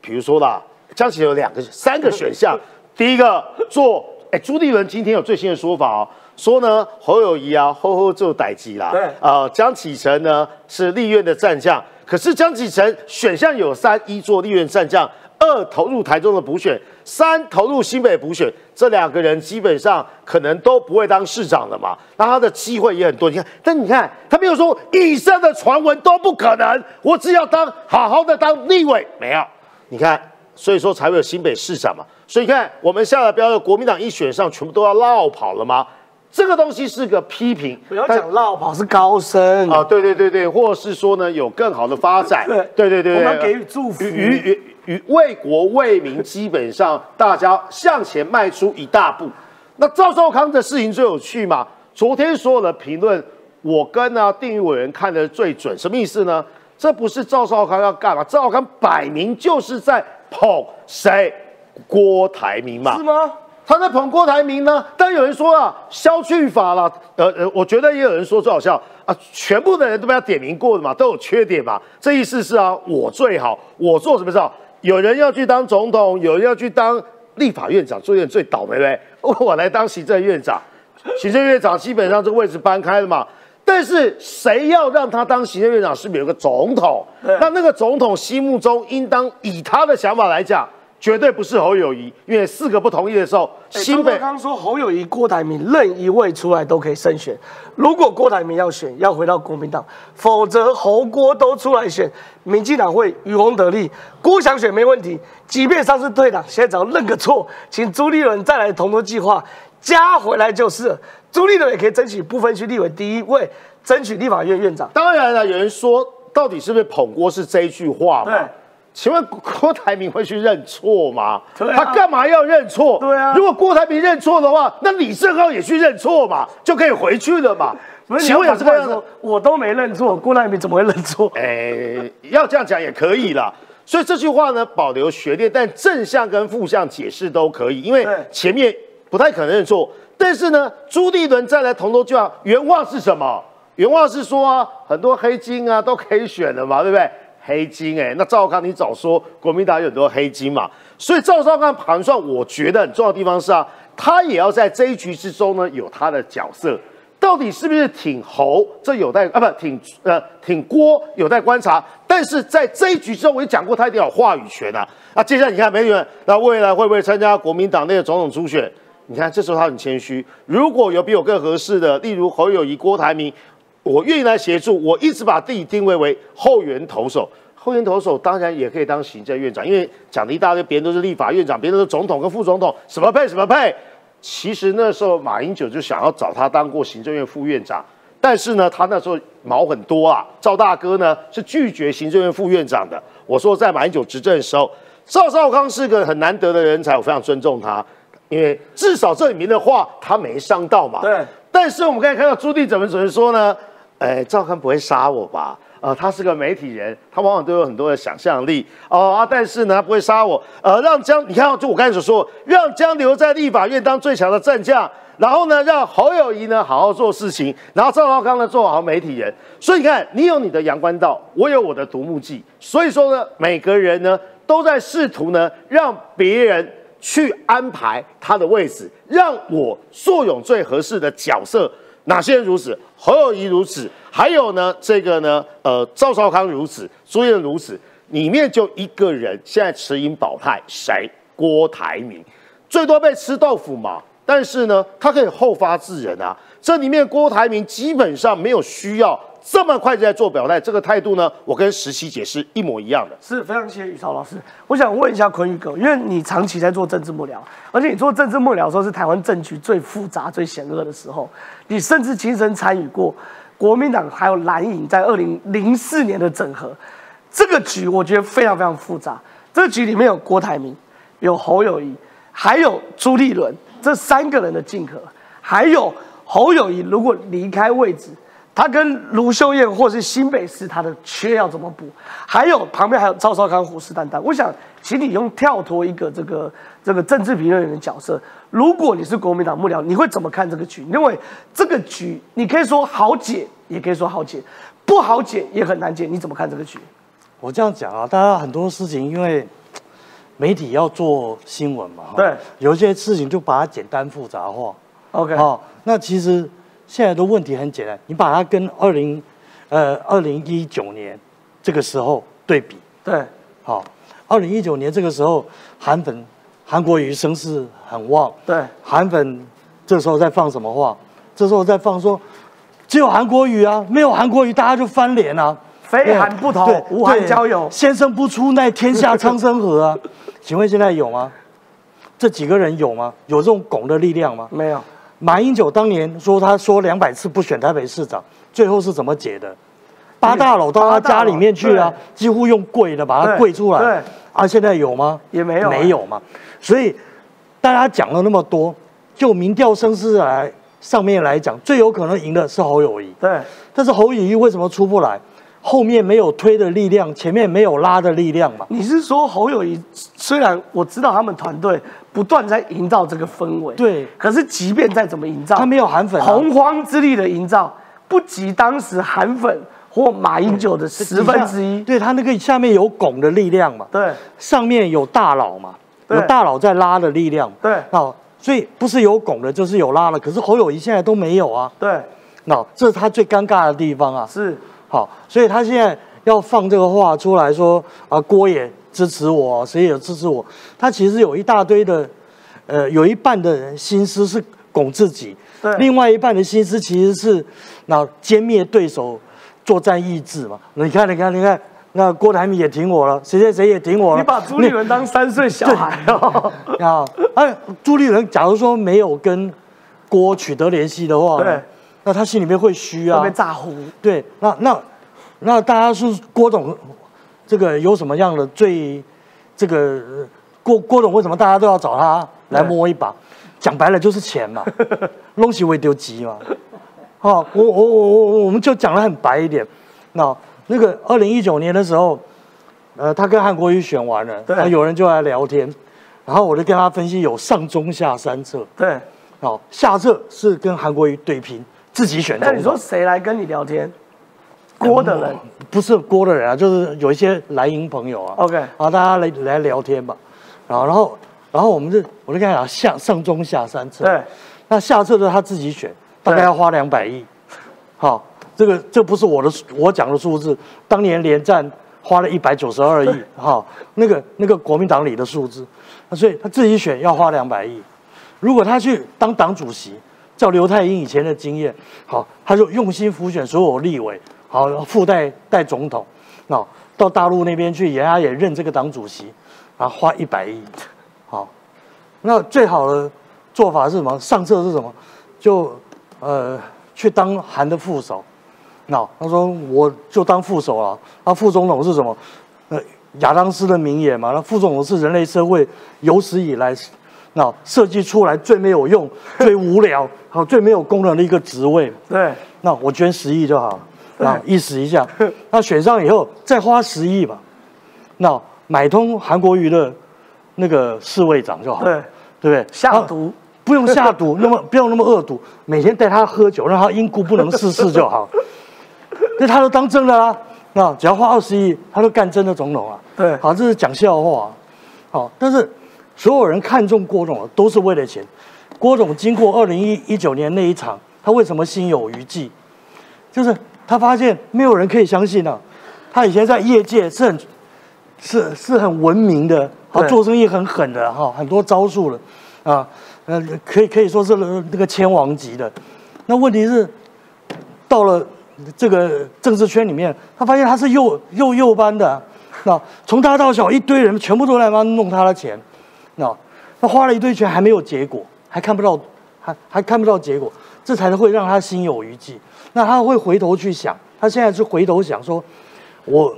[0.00, 0.60] 比如说啦，
[0.96, 2.58] 江启臣有两个、三个选项，
[2.96, 9.08] 第一个做，哎，朱立伦今天有最新的说法哦，说呢侯友谊啊，吼吼做歹机啦，对。
[9.20, 18.52] 呃，江启臣呢是立院的战将，可是江启臣选项有三：一做立院战将，二投入台中的补选，三投入新北补选。
[18.74, 23.30] 这两个人基本上可能都不会当市长的嘛，那他的机会也很多。
[23.30, 29.46] 你看，但你看他没有说以上的传闻都不可能，我只要当好好的当立委，没有。
[29.90, 30.20] 你看，
[30.56, 32.04] 所以说才会有新北市长嘛。
[32.26, 35.86] 所以你看，我们下了标的国民党一选上，全部都要绕跑了吗？
[36.32, 44.50] 这个东西是个批评，不要但讲绕跑是高升啊，对对对对，或是说呢有更好的发展，对对对对，我们要给予祝福与与
[44.86, 49.28] 与与为国为民，基本上大家向前迈出一大步。
[49.76, 51.66] 那赵少康的事情最有趣嘛？
[51.94, 53.22] 昨天所有的评论，
[53.62, 56.44] 我跟呢定于委员看的最准，什么意思呢？
[56.78, 58.22] 这不是赵少康要干嘛？
[58.24, 61.34] 赵少康摆明就是在捧谁？
[61.86, 62.96] 郭台铭嘛？
[62.96, 63.32] 是吗？
[63.70, 74.50] 他在捧郭台铭呢，但有人说啊，消去法了，呃呃，我觉得也有人说最好笑啊，全部的人都被他点名过的嘛，都有缺点嘛，这意思是啊，我最好，我做什么事啊？
[74.80, 77.00] 有人要去当总统，有人要去当
[77.36, 80.60] 立法院长，做院最倒霉呗， 我来当行政院长，
[81.16, 83.24] 行政院长基本上这个位置搬开了嘛。
[83.64, 87.06] 但是谁要让他当行政院长，是不是有个总统？
[87.22, 90.68] 那那个总统心目中应当以他的想法来讲，
[91.00, 97.34] 绝对不是侯友谊，因为四个不同意的时候，哎新北周刚说侯友谊、郭台铭任一位出来都可以胜选。
[97.74, 99.82] 如果郭台铭要选，要回到国民党；
[100.14, 102.10] 否则侯郭都出来选，
[102.44, 103.90] 民进党会渔翁得利。
[104.20, 109.42] 郭想选没问题，即便上次退党，现在只要认个错，请朱立伦再来同桌计划，
[109.80, 111.00] 加回来就是了。
[111.32, 113.48] 朱立伦也可以争取不分区立委第一位，
[113.82, 114.90] 争取立法院院长。
[114.92, 118.30] 当然了，有人说到底是不是捧郭是这一句话嘛？
[118.30, 118.46] 对。
[119.00, 121.40] 请问郭台铭会去认错吗？
[121.56, 122.98] 对、他干嘛要认错？
[123.00, 123.32] 对啊。
[123.34, 127.74] 如果郭台铭认错的话，那李正浩也去认错嘛，就可以回去了嘛。
[128.18, 131.32] 请问有这样说，我都没认错，郭台铭怎么会认错？
[131.34, 133.50] 哎，要这样讲也可以啦。
[133.86, 138.70] 所以这句话呢，保留悬念，但正向跟负向解释都可以，因为前面
[139.08, 139.90] 不太可能认错。
[140.18, 143.42] 但是呢，朱立伦再来同桌就要原话是什么？
[143.76, 147.10] 原话是说啊，很多黑金啊都可以选的嘛，对不对？
[147.42, 156.78] 黑金哎，那赵康你早说国民党有很多黑金嘛，所以赵少康盘算，我觉得很重要的地方是啊，他也要在这一局之中呢有他的角色，
[157.18, 164.86] 到底是不是挺侯，这有待啊不挺呃挺郭有待观察，但是在这一局之中，我也讲过他一定有话语权啊。
[165.14, 168.70] 那接下来你看美女们，那未来会不会参加国民党内的总统初选？
[169.06, 173.32] 你看这时候他很谦虚，如果有比我更合适的，例如侯友谊、郭台铭。
[173.82, 177.28] 我愿意来协助，我一直把自己定位为后援投手。
[177.54, 183.74] 后援投手当然也可以当行政院长，因为讲的一大堆，别人都是立法院长，别人都是总统跟副总统，什么配什么配。
[184.22, 187.84] 其实那时候马英九就想要找他当过行政院副院长，
[188.18, 190.26] 但是呢，他那时候毛很多啊。
[190.40, 193.02] 赵大哥呢是拒绝行政院副院长的。
[193.26, 194.70] 我说在马英九执政的时候，
[195.04, 197.84] 赵少康是个很难得的人才，我非常尊重他，
[198.30, 201.02] 因为至少这里面的话他没伤到嘛。
[201.02, 201.26] 对。
[201.52, 203.54] 但是我们可以看到朱棣怎么怎么说呢？
[204.00, 205.58] 哎，赵康不会杀我吧？
[205.82, 209.26] 呃，他是个媒体人，他往往都有很多的想象力哦啊！
[209.30, 210.42] 但是呢，他不会杀我。
[210.62, 219.32] 呃，让江，你看，就我刚才所说，让江留在立法院当最强的战将，然后呢，让侯友谊呢好好做事情，然后赵少康呢做好媒体人。
[219.60, 222.42] 所以你看，你有你的阳关道，我有我的独木记。
[222.58, 226.66] 所以说呢，每个人呢都在试图呢让别人
[227.00, 231.70] 去安排他的位置，让我坐拥最合适的角色。
[232.04, 232.78] 哪些人如此？
[232.96, 234.74] 侯友谊如此，还有呢？
[234.80, 235.44] 这个呢？
[235.62, 241.10] 呃，赵少康如此，朱燕如此，里面就一个人现在持盈保泰，谁？
[241.36, 242.24] 郭台铭，
[242.68, 244.02] 最多被吃豆腐嘛。
[244.26, 246.36] 但是呢，他可以后发制人啊。
[246.60, 249.18] 这里面郭台铭基本上没有需要。
[249.42, 253.16] 这么快就在做表态，这个态度呢，我跟十七姐是一模一样的。
[253.20, 254.36] 是非常谢谢宇超老师。
[254.66, 257.38] 我想问一下坤宇哥，因为你长期在做政治幕僚，
[257.72, 261.28] 而且你做政治幕僚的时候是台湾政局最复杂、最险恶的时候，
[261.68, 263.14] 你甚至亲身参与过
[263.56, 266.76] 国民党还有蓝营在二零零四年的整合，
[267.30, 269.20] 这个局我觉得非常非常复杂。
[269.54, 270.76] 这局里面有郭台铭，
[271.20, 271.94] 有侯友谊，
[272.30, 275.00] 还有朱立伦这三个人的竞合，
[275.40, 275.92] 还有
[276.24, 278.10] 侯友谊如果离开位置。
[278.52, 281.86] 他跟卢秀燕或是新北市，他的缺要怎么补？
[282.26, 284.20] 还有旁边还有赵少康虎视眈眈。
[284.20, 290.82] 我想，请你用跳脱一个这个这个政治评论员的角色，如果你是国民党幕僚，你会怎么看这个局？
[290.92, 291.18] 因为
[291.54, 294.42] 这个局，你可以说好解，也可以说好解，
[294.84, 296.06] 不好解也很难解。
[296.06, 296.78] 你怎么看这个局？
[297.38, 299.46] 我这样讲啊，大家很多事情，因为
[300.36, 304.74] 媒体要做新闻嘛，对，有些事情就把它简单复杂化。
[305.12, 306.50] OK，好，那其实。
[306.90, 309.22] 现在的问题很简单，你把它跟二零，
[309.68, 311.16] 呃，二零一九年
[311.62, 313.24] 这个时候对比，对，
[313.62, 313.84] 好，
[314.26, 315.46] 二零一九年这个时候，
[315.78, 316.26] 韩粉
[316.66, 319.46] 韩国瑜声势很旺，对，韩粉
[319.86, 320.96] 这时候在放什么话？
[321.36, 322.20] 这时候在放说，
[322.88, 329.96] 只有韩国瑜啊，没有韩国瑜大家就翻脸啊，非韩不同，无韩交友，先生不出奈天下苍生何啊？
[330.42, 331.30] 请问现在有吗？
[332.18, 333.14] 这几个人有吗？
[333.28, 334.48] 有这种拱的力量吗？
[334.50, 334.82] 没有。
[335.20, 339.54] 马英九当年说，他说两百次不选台北市长，最后是怎么解的？
[340.18, 343.78] 八大佬到他家里面去啊，几乎用跪的把他跪出来。
[343.80, 344.00] 对
[344.32, 345.20] 啊，现在有吗？
[345.30, 346.20] 也没有，没有嘛。
[346.60, 346.94] 所以
[347.60, 348.74] 大家讲了那么多，
[349.14, 353.12] 就民调声势来上面来讲，最有可能赢的是侯友谊。
[353.20, 353.40] 对，
[353.74, 355.20] 但是侯友谊为什么出不来？
[355.62, 358.64] 后面没有推的力量，前面没有拉的力量嘛？
[358.70, 359.78] 你是说侯友谊？
[359.92, 361.78] 虽然我知道他们团队
[362.12, 367.72] 不断在营造这个氛围，对，可是即便再怎么营造，他没有韩粉，洪荒之力的营造
[368.08, 371.82] 不及当时韩粉或马英九的十分之一。
[371.82, 373.86] 对他那个下面有拱的力量嘛？
[373.92, 375.74] 对，上面有大佬嘛？
[376.08, 377.52] 有大佬在拉的力量。
[377.60, 377.98] 对，那
[378.38, 380.18] 所以不是有拱的，就是有拉的。
[380.18, 381.70] 可是侯友谊现在都没有啊。
[381.78, 382.00] 对，
[382.44, 384.26] 那这是他最尴尬的地方啊。
[384.26, 384.56] 是。
[384.90, 390.44] 好，所以他现在要放这个话出来说啊，郭也支持我，谁也支持我。
[390.76, 392.06] 他其实有一大堆的，
[392.66, 397.44] 呃，有一半的人心思是拱自己，对，另外一半的心思其实是
[397.86, 399.18] 那歼灭对手，
[399.64, 400.58] 作战意志嘛。
[400.74, 401.60] 你看，你看，你看，
[401.92, 404.20] 那郭台铭也挺我了，谁谁谁也挺我了。
[404.20, 406.52] 你把朱立伦当三岁小孩哦。
[406.80, 409.52] 啊，哎，朱立伦假如说没有跟
[410.08, 411.62] 郭取得联系的话，对，
[412.04, 413.74] 那他心里面会虚啊，会被炸糊。
[414.00, 414.80] 对，那那
[415.40, 416.76] 那大家是郭董，
[417.46, 419.02] 这个有什么样的最
[419.56, 420.00] 这个
[420.62, 423.14] 郭郭董为什么大家都要找他来摸一把？
[423.58, 424.64] 讲白了就是钱嘛，
[425.36, 426.38] 东西会丢急嘛。
[427.18, 429.66] 好，我我我我我们就讲的很白一点。
[430.12, 430.34] 那
[430.68, 432.18] 那个二零一九年的时候，
[432.96, 435.70] 呃，他跟韩国瑜选完了，对，有人就来聊天，
[436.24, 438.66] 然后我就跟他分析有上中下三策。
[438.74, 438.98] 对，
[439.42, 441.62] 好，下策是跟韩国瑜对拼，
[442.00, 442.38] 自己选。
[442.40, 443.92] 那你说谁来跟你聊天？
[444.78, 445.36] 郭的人
[445.68, 448.34] 不是郭的人啊，就是有一些莱茵朋友啊。
[448.38, 450.16] OK，好，大家来来聊天吧。
[450.66, 451.18] 然后，然后，
[451.52, 454.06] 然后我们就我就跟他讲下上中下三策。
[454.06, 454.18] 对，
[454.68, 457.22] 那下策的他自己选，大概要花两百亿。
[457.98, 458.24] 好，
[458.56, 460.56] 这个这不是我的我讲的数字，
[460.88, 463.14] 当年连战花了一百九十二亿。
[463.36, 463.62] 哈，
[463.96, 465.66] 那个那个国民党里的数字，
[466.12, 467.82] 所以他自己选要花两百亿。
[468.40, 469.92] 如果他去当党主席，
[470.40, 471.74] 照刘太英以前的经验，
[472.06, 474.18] 好，他就用心辅选所有立委。
[474.48, 476.02] 好，附带带总统，
[476.46, 479.26] 那到大陆那边去，也他也任这个党主席，
[479.76, 480.58] 啊，花一百亿，
[481.28, 481.46] 好，
[482.22, 483.10] 那最好的
[483.52, 484.18] 做法是什么？
[484.18, 484.90] 上策是什么？
[485.38, 485.78] 就
[486.20, 486.58] 呃
[486.94, 488.24] 去当韩的副手，
[488.86, 490.98] 那他说我就当副手了。
[491.22, 492.16] 那副总统是什么？
[492.70, 492.80] 呃，
[493.18, 494.32] 亚当斯的名言嘛。
[494.32, 495.68] 那副总统是人类社会
[496.00, 496.74] 有史以来
[497.32, 501.92] 那设计出来最没有用、 最无聊、好最没有功能的一个职位。
[502.08, 503.78] 对，那我捐十亿就好了。
[504.18, 505.06] 那意思一下，
[505.50, 507.38] 那选上以后再花十亿吧，
[508.18, 509.92] 那买通韩国瑜的
[510.56, 511.94] 那个侍卫长就好，对
[512.40, 512.66] 对不对？
[512.70, 513.32] 下毒
[513.64, 518.28] 不用下毒， 那么不用那么恶毒，每天带他喝酒，让他因故不能逝世就好。
[519.38, 520.36] 那他都当真了啊，
[520.74, 522.98] 那只要花二十亿，他都干真的总统啊。
[523.16, 524.50] 对，好，这是讲笑话，
[525.10, 525.70] 好，但是
[526.20, 528.22] 所有人看中郭总都是为了钱。
[528.78, 532.50] 郭总经过二零一一九年那一场，他为什么心有余悸？
[533.32, 533.56] 就是。
[533.86, 535.60] 他发现没有人可以相信了。
[536.12, 537.38] 他以前在业界是很
[538.20, 542.20] 是是很文明的，他，做生意很狠的哈，很多招数了，
[542.62, 542.86] 啊，
[543.26, 545.68] 呃，可以可以说是那个千王级的。
[546.26, 546.88] 那问题是
[547.88, 548.24] 到了
[548.76, 552.22] 这个政治圈里面，他发现他是右右右班的，
[552.62, 555.60] 那从大到小一堆人全部都来帮弄他的钱，
[556.20, 556.36] 那
[556.80, 558.98] 他花了一堆钱还没有结果，还看不到
[559.40, 560.52] 还还看不到结果，
[560.84, 562.38] 这才会让他心有余悸。
[562.74, 565.42] 那他会回头去想，他现在是回头想说，
[566.04, 566.32] 我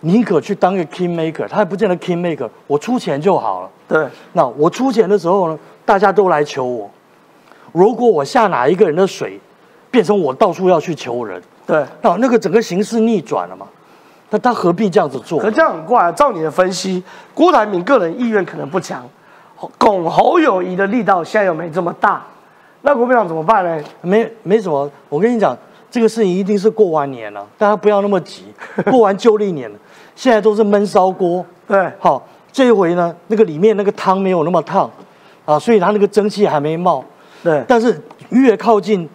[0.00, 3.70] 宁可去当个 king maker，他也不见得 king maker，我出钱就好了。
[3.88, 6.90] 对，那我出钱的时候呢，大家都来求我。
[7.72, 9.40] 如果我下哪一个人的水，
[9.90, 13.66] 变成我到处要去求人，对，那那个整个形势逆转了嘛？
[14.34, 15.38] 那他何必这样子做？
[15.38, 16.10] 可这样很怪啊！
[16.10, 17.00] 照你的分析，
[17.32, 19.08] 郭台铭个人意愿可能不强，
[19.78, 22.20] 拱侯友谊的力道现在又没这么大。
[22.82, 23.84] 那国民党怎么办呢？
[24.00, 25.56] 没没什么，我跟你讲，
[25.88, 28.46] 这个事情一定是过完年了，大家不要那么急。
[28.90, 29.78] 过完旧历年了，
[30.16, 31.46] 现在都是闷烧锅。
[31.68, 32.20] 对，好，
[32.50, 34.90] 这一回呢，那个里面那个汤没有那么烫，
[35.44, 37.04] 啊，所以它那个蒸汽还没冒。
[37.44, 39.08] 对，但是越靠近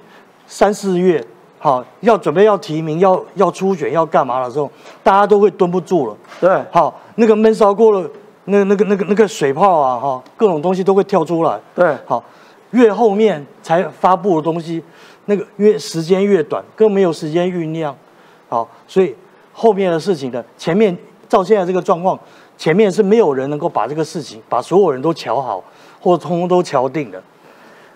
[0.47, 1.21] 三四月，
[1.60, 4.72] 好，要准备要提名、要要初选、要干嘛的时候，
[5.04, 6.17] 大家都会蹲不住了。
[6.39, 8.10] 对，好，那个闷烧过了，
[8.45, 11.60] 那那个那个那个水泡啊，哈，各种东西都会跳出来。
[11.76, 12.24] 对，好。
[12.72, 14.80] 越后面才发布的东西，
[15.26, 17.95] 那个越时间越短，更没有时间酝酿，
[18.48, 19.15] 好，所以
[19.52, 20.95] 后面的事情的，前面
[21.28, 22.19] 照现在这个状况，
[22.60, 25.63] 前面是没有人能够把这个事情把所有人都瞧好，
[26.00, 27.19] 或者通通都瞧定的，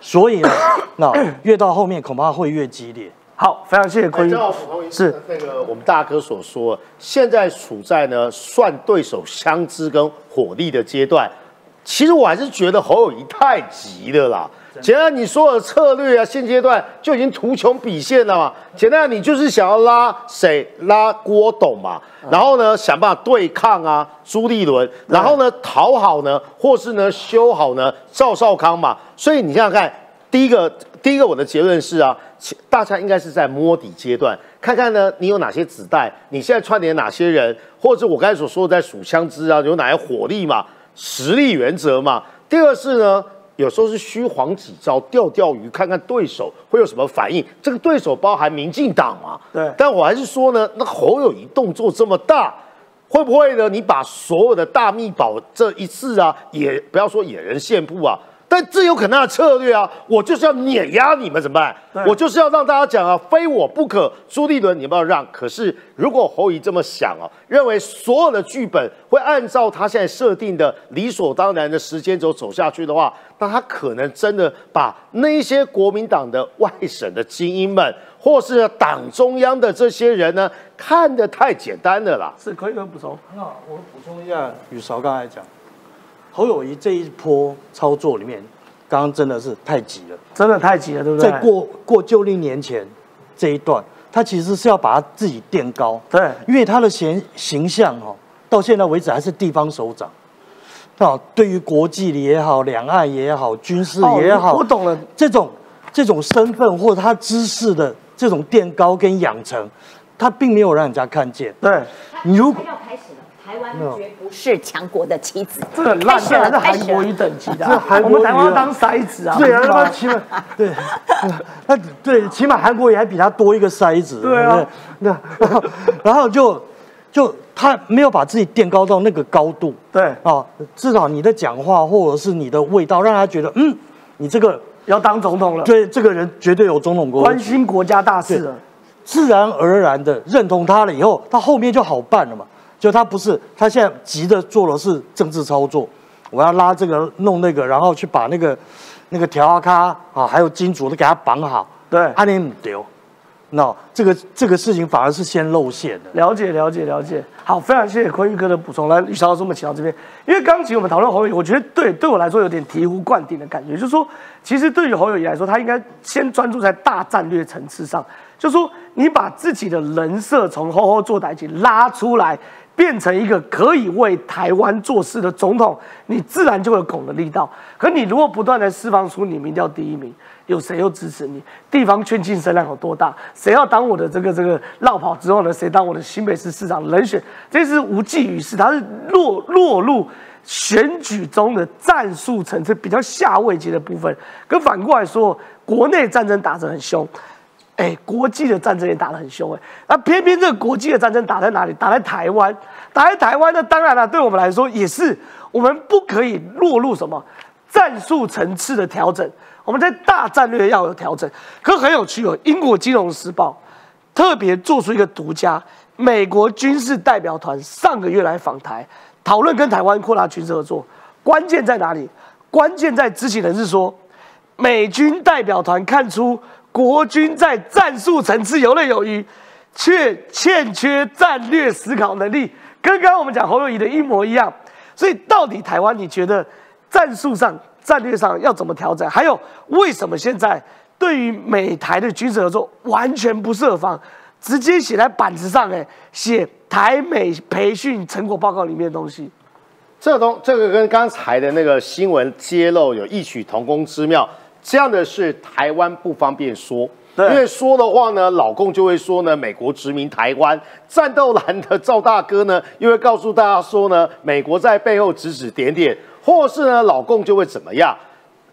[0.01, 0.49] 所以呢，
[0.97, 3.11] 那越到后面恐怕会越激烈。
[3.43, 11.29] 好，非常谢谢坤正好补充一是那个我们大哥所说，现在处在呢算对手相知跟火力的阶段，
[11.83, 14.49] 其实我还是觉得侯友谊太急了啦。
[14.79, 18.53] 简单，你所有的策略啊，现阶段就已经图穷匕现了嘛。
[18.77, 20.65] 简单，你就是想要拉谁？
[20.83, 22.01] 拉郭董嘛。
[22.31, 24.89] 然后呢，想办法对抗啊朱立伦。
[25.05, 28.97] 然后呢，讨好呢，或是呢修好呢赵少康嘛。
[29.17, 29.93] 所以你想想看，
[30.31, 32.17] 第一个，第一个我的结论是啊，
[32.69, 40.65] 大家应该是在摸底阶段，看看呢你有哪些子弹，你现在串联哪些人，或者我刚才所说的在数枪支啊，有哪些火力嘛，
[40.95, 42.23] 实力原则嘛。
[42.49, 43.23] 第二是呢。
[43.55, 47.45] 有时候是虚晃几招，钓钓鱼，看看对手会有什么反应。
[47.61, 49.39] 这个对手包含民进党嘛？
[49.53, 49.71] 对。
[49.77, 52.51] 但我还是说呢，那侯友谊动作这么大，
[53.07, 53.69] 会不会呢？
[53.69, 58.17] 你把所有的大秘宝这一次啊，也不要说野人献布啊，
[58.53, 62.05] 但这有可能的策略啊，我就是要碾压你们，怎么办？
[62.05, 64.13] 我就是要让大家讲啊，非我不可。
[64.29, 65.25] 朱立伦，你不要让。
[65.31, 80.47] 可是如果侯怡这么想啊，认为所有的剧本会按照他现在设定的理所当然的时间轴走下去的话，那他可能真的把那些国民党的外省的精英们，或是党中央的这些人呢，
[80.77, 82.31] 看得太简单了啦。
[82.37, 83.17] 是可以补充。
[83.35, 85.43] 那我补充一下，宇韶刚才讲。
[86.35, 88.43] 侯友谊这一波操作里面，
[88.89, 91.29] 刚刚真的是太急了，真的太急了，对不对？
[91.29, 92.83] 在过过旧历年前
[93.37, 98.15] 这一段，他其实是要把他自己垫高，对，因为他的形形象哦，
[98.49, 100.09] 到现在为止还是地方首长，
[100.97, 105.47] 啊，对于国际也好，两岸也好，军事也好，我懂了，这种
[105.91, 109.69] 这种身份或者他知识的这种垫高跟养成，
[110.17, 111.53] 他并没有让人家看见。
[111.61, 111.83] 对，
[112.23, 113.12] 你如果要开始。
[113.45, 117.65] 台湾绝不是强国的棋子，这很烂，这是韩国一等级的。
[118.01, 120.21] 我们台湾当筛子啊，对啊，他起码
[120.55, 120.71] 对，
[121.67, 124.21] 那对，起码韩国也还比他多一个筛子。
[124.21, 124.65] 对啊，
[124.99, 125.17] 那
[126.05, 126.61] 然后就
[127.11, 129.73] 就他没有把自己垫高到那个高度。
[129.91, 133.75] 对啊，至少你的讲话或者是你的味道，让他觉得嗯，
[134.17, 135.65] 你这个要当总统了。
[135.65, 138.55] 对，这个人绝对有总统国关心国家大事了，
[139.03, 142.45] 自然而然的认同他了以后，他后面就好办了嘛。
[142.83, 145.87] 就他不是，他现在急的做的是政治操作，
[146.29, 148.57] 我要拉这个弄那个，然后去把那个
[149.07, 151.65] 那个条卡啊，还有金主都给他绑好。
[151.89, 152.85] 对，阿联不丢，
[153.51, 156.09] 那这个这个事情反而是先露馅的。
[156.11, 158.89] 了解了解了解，好，非常谢谢坤玉哥的补充。
[158.89, 164.05] 来，吕老师，我们请到这边，因为刚刚其实我们讨论侯友，我觉得对对我来说有点醍醐灌顶的感觉，就是说，
[164.43, 168.05] 其实对于侯友谊来说，他应该先专注在大战略层次上，
[168.37, 172.37] 就是说你把自己的人设从后后做台起拉出来。
[172.75, 177.49] 变成一个可以为台湾做事的总统，你自然就会拱的力道。
[177.77, 180.13] 可你如果不断的释放出你民调第一名，
[180.47, 181.41] 有谁又支持你？
[181.69, 183.15] 地方劝进声量有多大？
[183.33, 185.53] 谁要当我的这个这个绕跑之后呢？
[185.53, 187.21] 谁当我的新北市市长人选？
[187.49, 190.07] 这是无济于事，它是落落入
[190.43, 194.15] 选举中的战术层次比较下位阶的部分。
[194.47, 197.07] 跟反过来说，国内战争打得很凶。
[197.83, 201.73] 哎，国际的战争也打得很凶哎，那偏偏这个国际的战争打在哪里？
[201.73, 202.55] 打在台湾，
[202.93, 205.17] 打在台湾呢当然了，对我们来说也是，
[205.51, 207.21] 我们不可以落入什么
[207.69, 209.29] 战术层次的调整，
[209.65, 211.29] 我们在大战略要有调整。
[211.61, 213.61] 可很有趣哦，英国金融时报
[214.15, 215.61] 特别做出一个独家，
[215.97, 218.87] 美国军事代表团上个月来访台，
[219.25, 220.85] 讨论跟台湾扩大军事合作，
[221.21, 222.09] 关键在哪里？
[222.49, 223.93] 关键在知情人士说，
[224.55, 226.39] 美军代表团看出。
[226.73, 229.23] 国军在战术层次游刃有余，
[229.73, 232.51] 却欠缺战略思考能力，
[232.81, 234.51] 跟刚刚我们讲侯友谊的一模一样。
[234.95, 236.45] 所以，到底台湾你觉得
[236.89, 239.09] 战术上、战略上要怎么调整？
[239.09, 240.61] 还有，为什么现在
[240.97, 243.99] 对于美台的军事合作完全不设防，
[244.41, 245.71] 直接写在板子上？
[245.71, 249.29] 哎，写台美培训成果报告里面的东西。
[249.99, 254.27] 这东这个跟刚才的那个新闻揭露有异曲同工之妙。
[254.63, 260.59] 这样的是台湾不方便说，因为说的话呢，老共就会说呢，美国殖民台湾。
[260.87, 267.95] 战斗蓝的赵大哥呢，又会告诉大家说呢，美国在背后指指点点，或是呢，老共就会怎么样，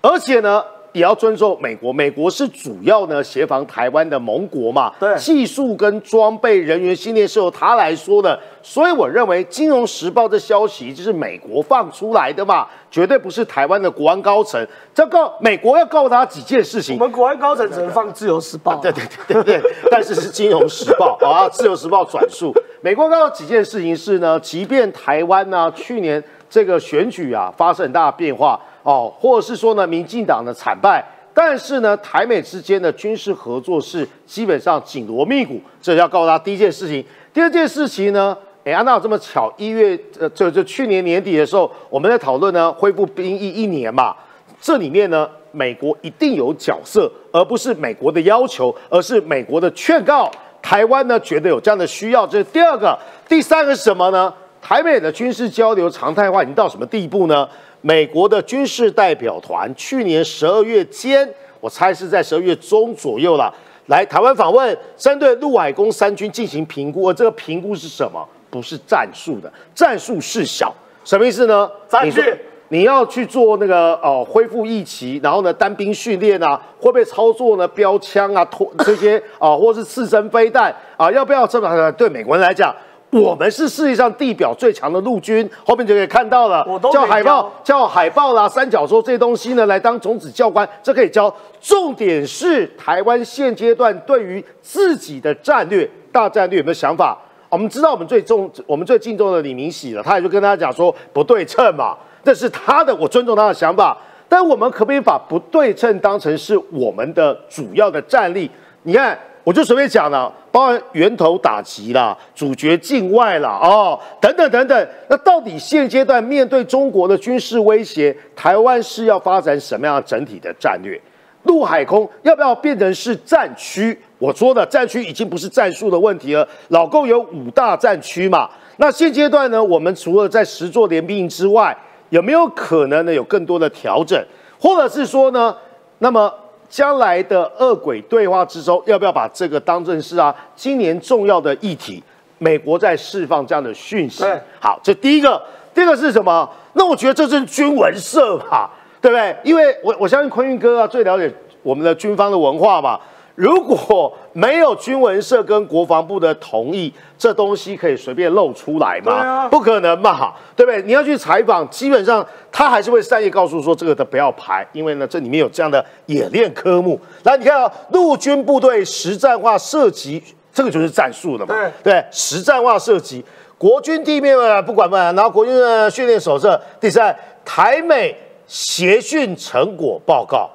[0.02, 0.62] 而且呢。
[0.92, 4.92] 也要尊重美国，美国是主要呢协防台湾的盟国嘛。
[4.98, 14.66] 对，技术跟装备、人员训练是由他来说的，所以我认为《金融时报》的消息就是美国放出来的嘛，绝对不是台湾的国安高层。
[14.92, 18.74] 这个美国要告他几件事情，我们国安高层只能放《自由时报》。
[18.80, 28.60] 对对对对对，但是是《金融时报》啊，《自由时报》转述，美国告几件事情是呢，即便台湾呢去年这个选举啊发生很大的变化。
[28.82, 31.04] 哦，或者是说呢，民进党的惨败，
[31.34, 37.04] 但是呢，台美之间的军事合作是基本上紧锣密鼓，这要告诉他第一件事情。
[37.32, 44.16] 第二件事情呢，哎，安娜这么巧，一月呃，就就去年年底的时候，我们在讨论呢，恢复兵役一年嘛，
[44.60, 50.30] 这里面呢，美国一定有角色，而不是美国的要求，而是美国的劝告。
[50.62, 52.98] 台湾呢，觉得有这样的需要，这是第二个。
[53.28, 54.32] 第三个是什么呢？
[54.60, 57.48] 台美的军事交流常态化已经到什么地步呢？
[57.82, 61.28] 美国的军事代表团去年十二月间，
[61.60, 63.52] 我猜是在十二月中左右了，
[63.86, 67.08] 来台湾访问，针对陆海空三军进行评估。
[67.08, 68.22] 而这个评估是什么？
[68.50, 70.74] 不是战术的，战术是小，
[71.04, 71.70] 什么意思呢？
[71.88, 72.20] 战术，
[72.68, 77.66] 你要去做那个哦，恢复义旗，然后呢，单兵训练啊，会不会操作呢？
[77.68, 81.92] 标枪啊，拖这些啊，或是刺针飞弹啊，要不要这么？
[81.92, 82.74] 对美国人来讲。
[83.10, 91.34] 我们是世界上地表最强的陆军，后面就可以看到了，都叫海豹、叫海豹啦、三角洲这些东西呢，来当种子教官，这可以教。
[91.60, 97.18] 重点是台湾现阶段对于自己的战略、大战略有没有想法？
[97.48, 103.96] 我们知道我们最重、我们最敬重的李明喜了，他也就跟大家讲说不对称嘛，这是他的，我尊重他的想法。
[104.28, 108.48] 但我们可不可以把不对称当成是我们的主要的战力？
[108.84, 109.18] 你看。
[109.42, 114.88] 我就随便讲了，包含源头打击啦、主角境外啦、哦等等等等。
[115.08, 121.00] 那到底现阶段面对中国的军事威胁，台湾是要发展什么样整体的战略？
[121.44, 123.96] 陆海空要不要变成是战区？
[124.18, 126.46] 我说的战区已经不是战术的问题了。
[126.68, 128.50] 老共有五大战区嘛？
[128.76, 129.62] 那现阶段呢？
[129.62, 131.76] 我们除了在十座联兵之外，
[132.10, 134.20] 有没有可能呢有更多的调整，
[134.60, 135.56] 或者是说呢？
[136.00, 136.32] 那么？
[136.70, 140.34] 将来的恶鬼对话之中，要不要把这个当正是啊？
[140.54, 142.02] 今年重要的议题，
[142.38, 144.24] 美国在释放这样的讯息。
[144.60, 145.42] 好，这第一个，
[145.74, 146.48] 第二个是什么？
[146.74, 148.70] 那我觉得这是军文社吧，
[149.02, 149.36] 对不对？
[149.42, 151.28] 因为我我相信坤运哥啊最了解
[151.62, 152.98] 我们的军方的文化嘛。
[153.34, 159.48] 如果没有军文社跟国防部的同意，这东西可以随便露出来吗？
[159.48, 160.82] 不可能嘛，对不对？
[160.82, 167.00] 你要去采访，基本上他还是会善意告诉说这个的不要排，因为呢这里面有这样的演练科目。
[167.22, 170.22] 来，你看啊，陆军部队实战化射击，
[170.52, 171.54] 这个就是战术了嘛？
[171.82, 173.24] 对，实战化射击，
[173.56, 176.60] 国军地面不管不管，然后国军的训练手册。
[176.80, 178.14] 第三，台美
[178.46, 180.50] 协训成果报告。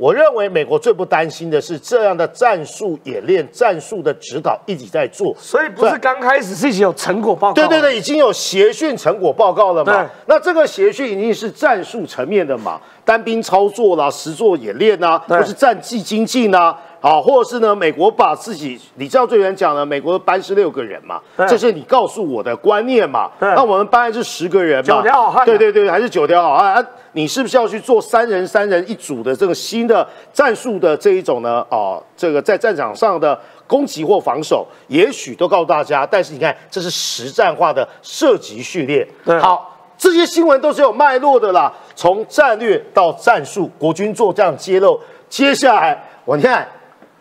[0.00, 7.54] 我认为美国最不担心的是这样的战术演练、战术的指导一直在做，所以不是刚开始是已经有成果报告。
[7.54, 10.08] 对对对，已经有协训成果报告了嘛？
[10.24, 12.80] 那这个协训一定是战术层面的嘛？
[13.04, 17.74] 单兵操作啦、实作演练呐，或是战技精进呐，啊，或者是呢？
[17.74, 21.20] 美国把自己，你知道最远讲了，美国班是六个人嘛？
[21.48, 23.30] 这是你告诉我的观念嘛？
[23.40, 24.96] 那我们班是十个人嘛？
[24.96, 25.46] 九条好汉。
[25.46, 26.86] 对对对，还是九条好汉。
[27.12, 31.66] 你是不是要去做三人三人一组的这个新的战术的这一种呢？
[31.70, 33.36] 哦，这个在战场上的
[33.66, 36.06] 攻击或防守，也许都告诉大家。
[36.06, 39.06] 但是你看，这是实战化的射击训练。
[39.40, 41.72] 好，这些新闻都是有脉络的啦。
[41.96, 45.00] 从战略到战术，国军做这样揭露。
[45.28, 46.68] 接下来，我你看，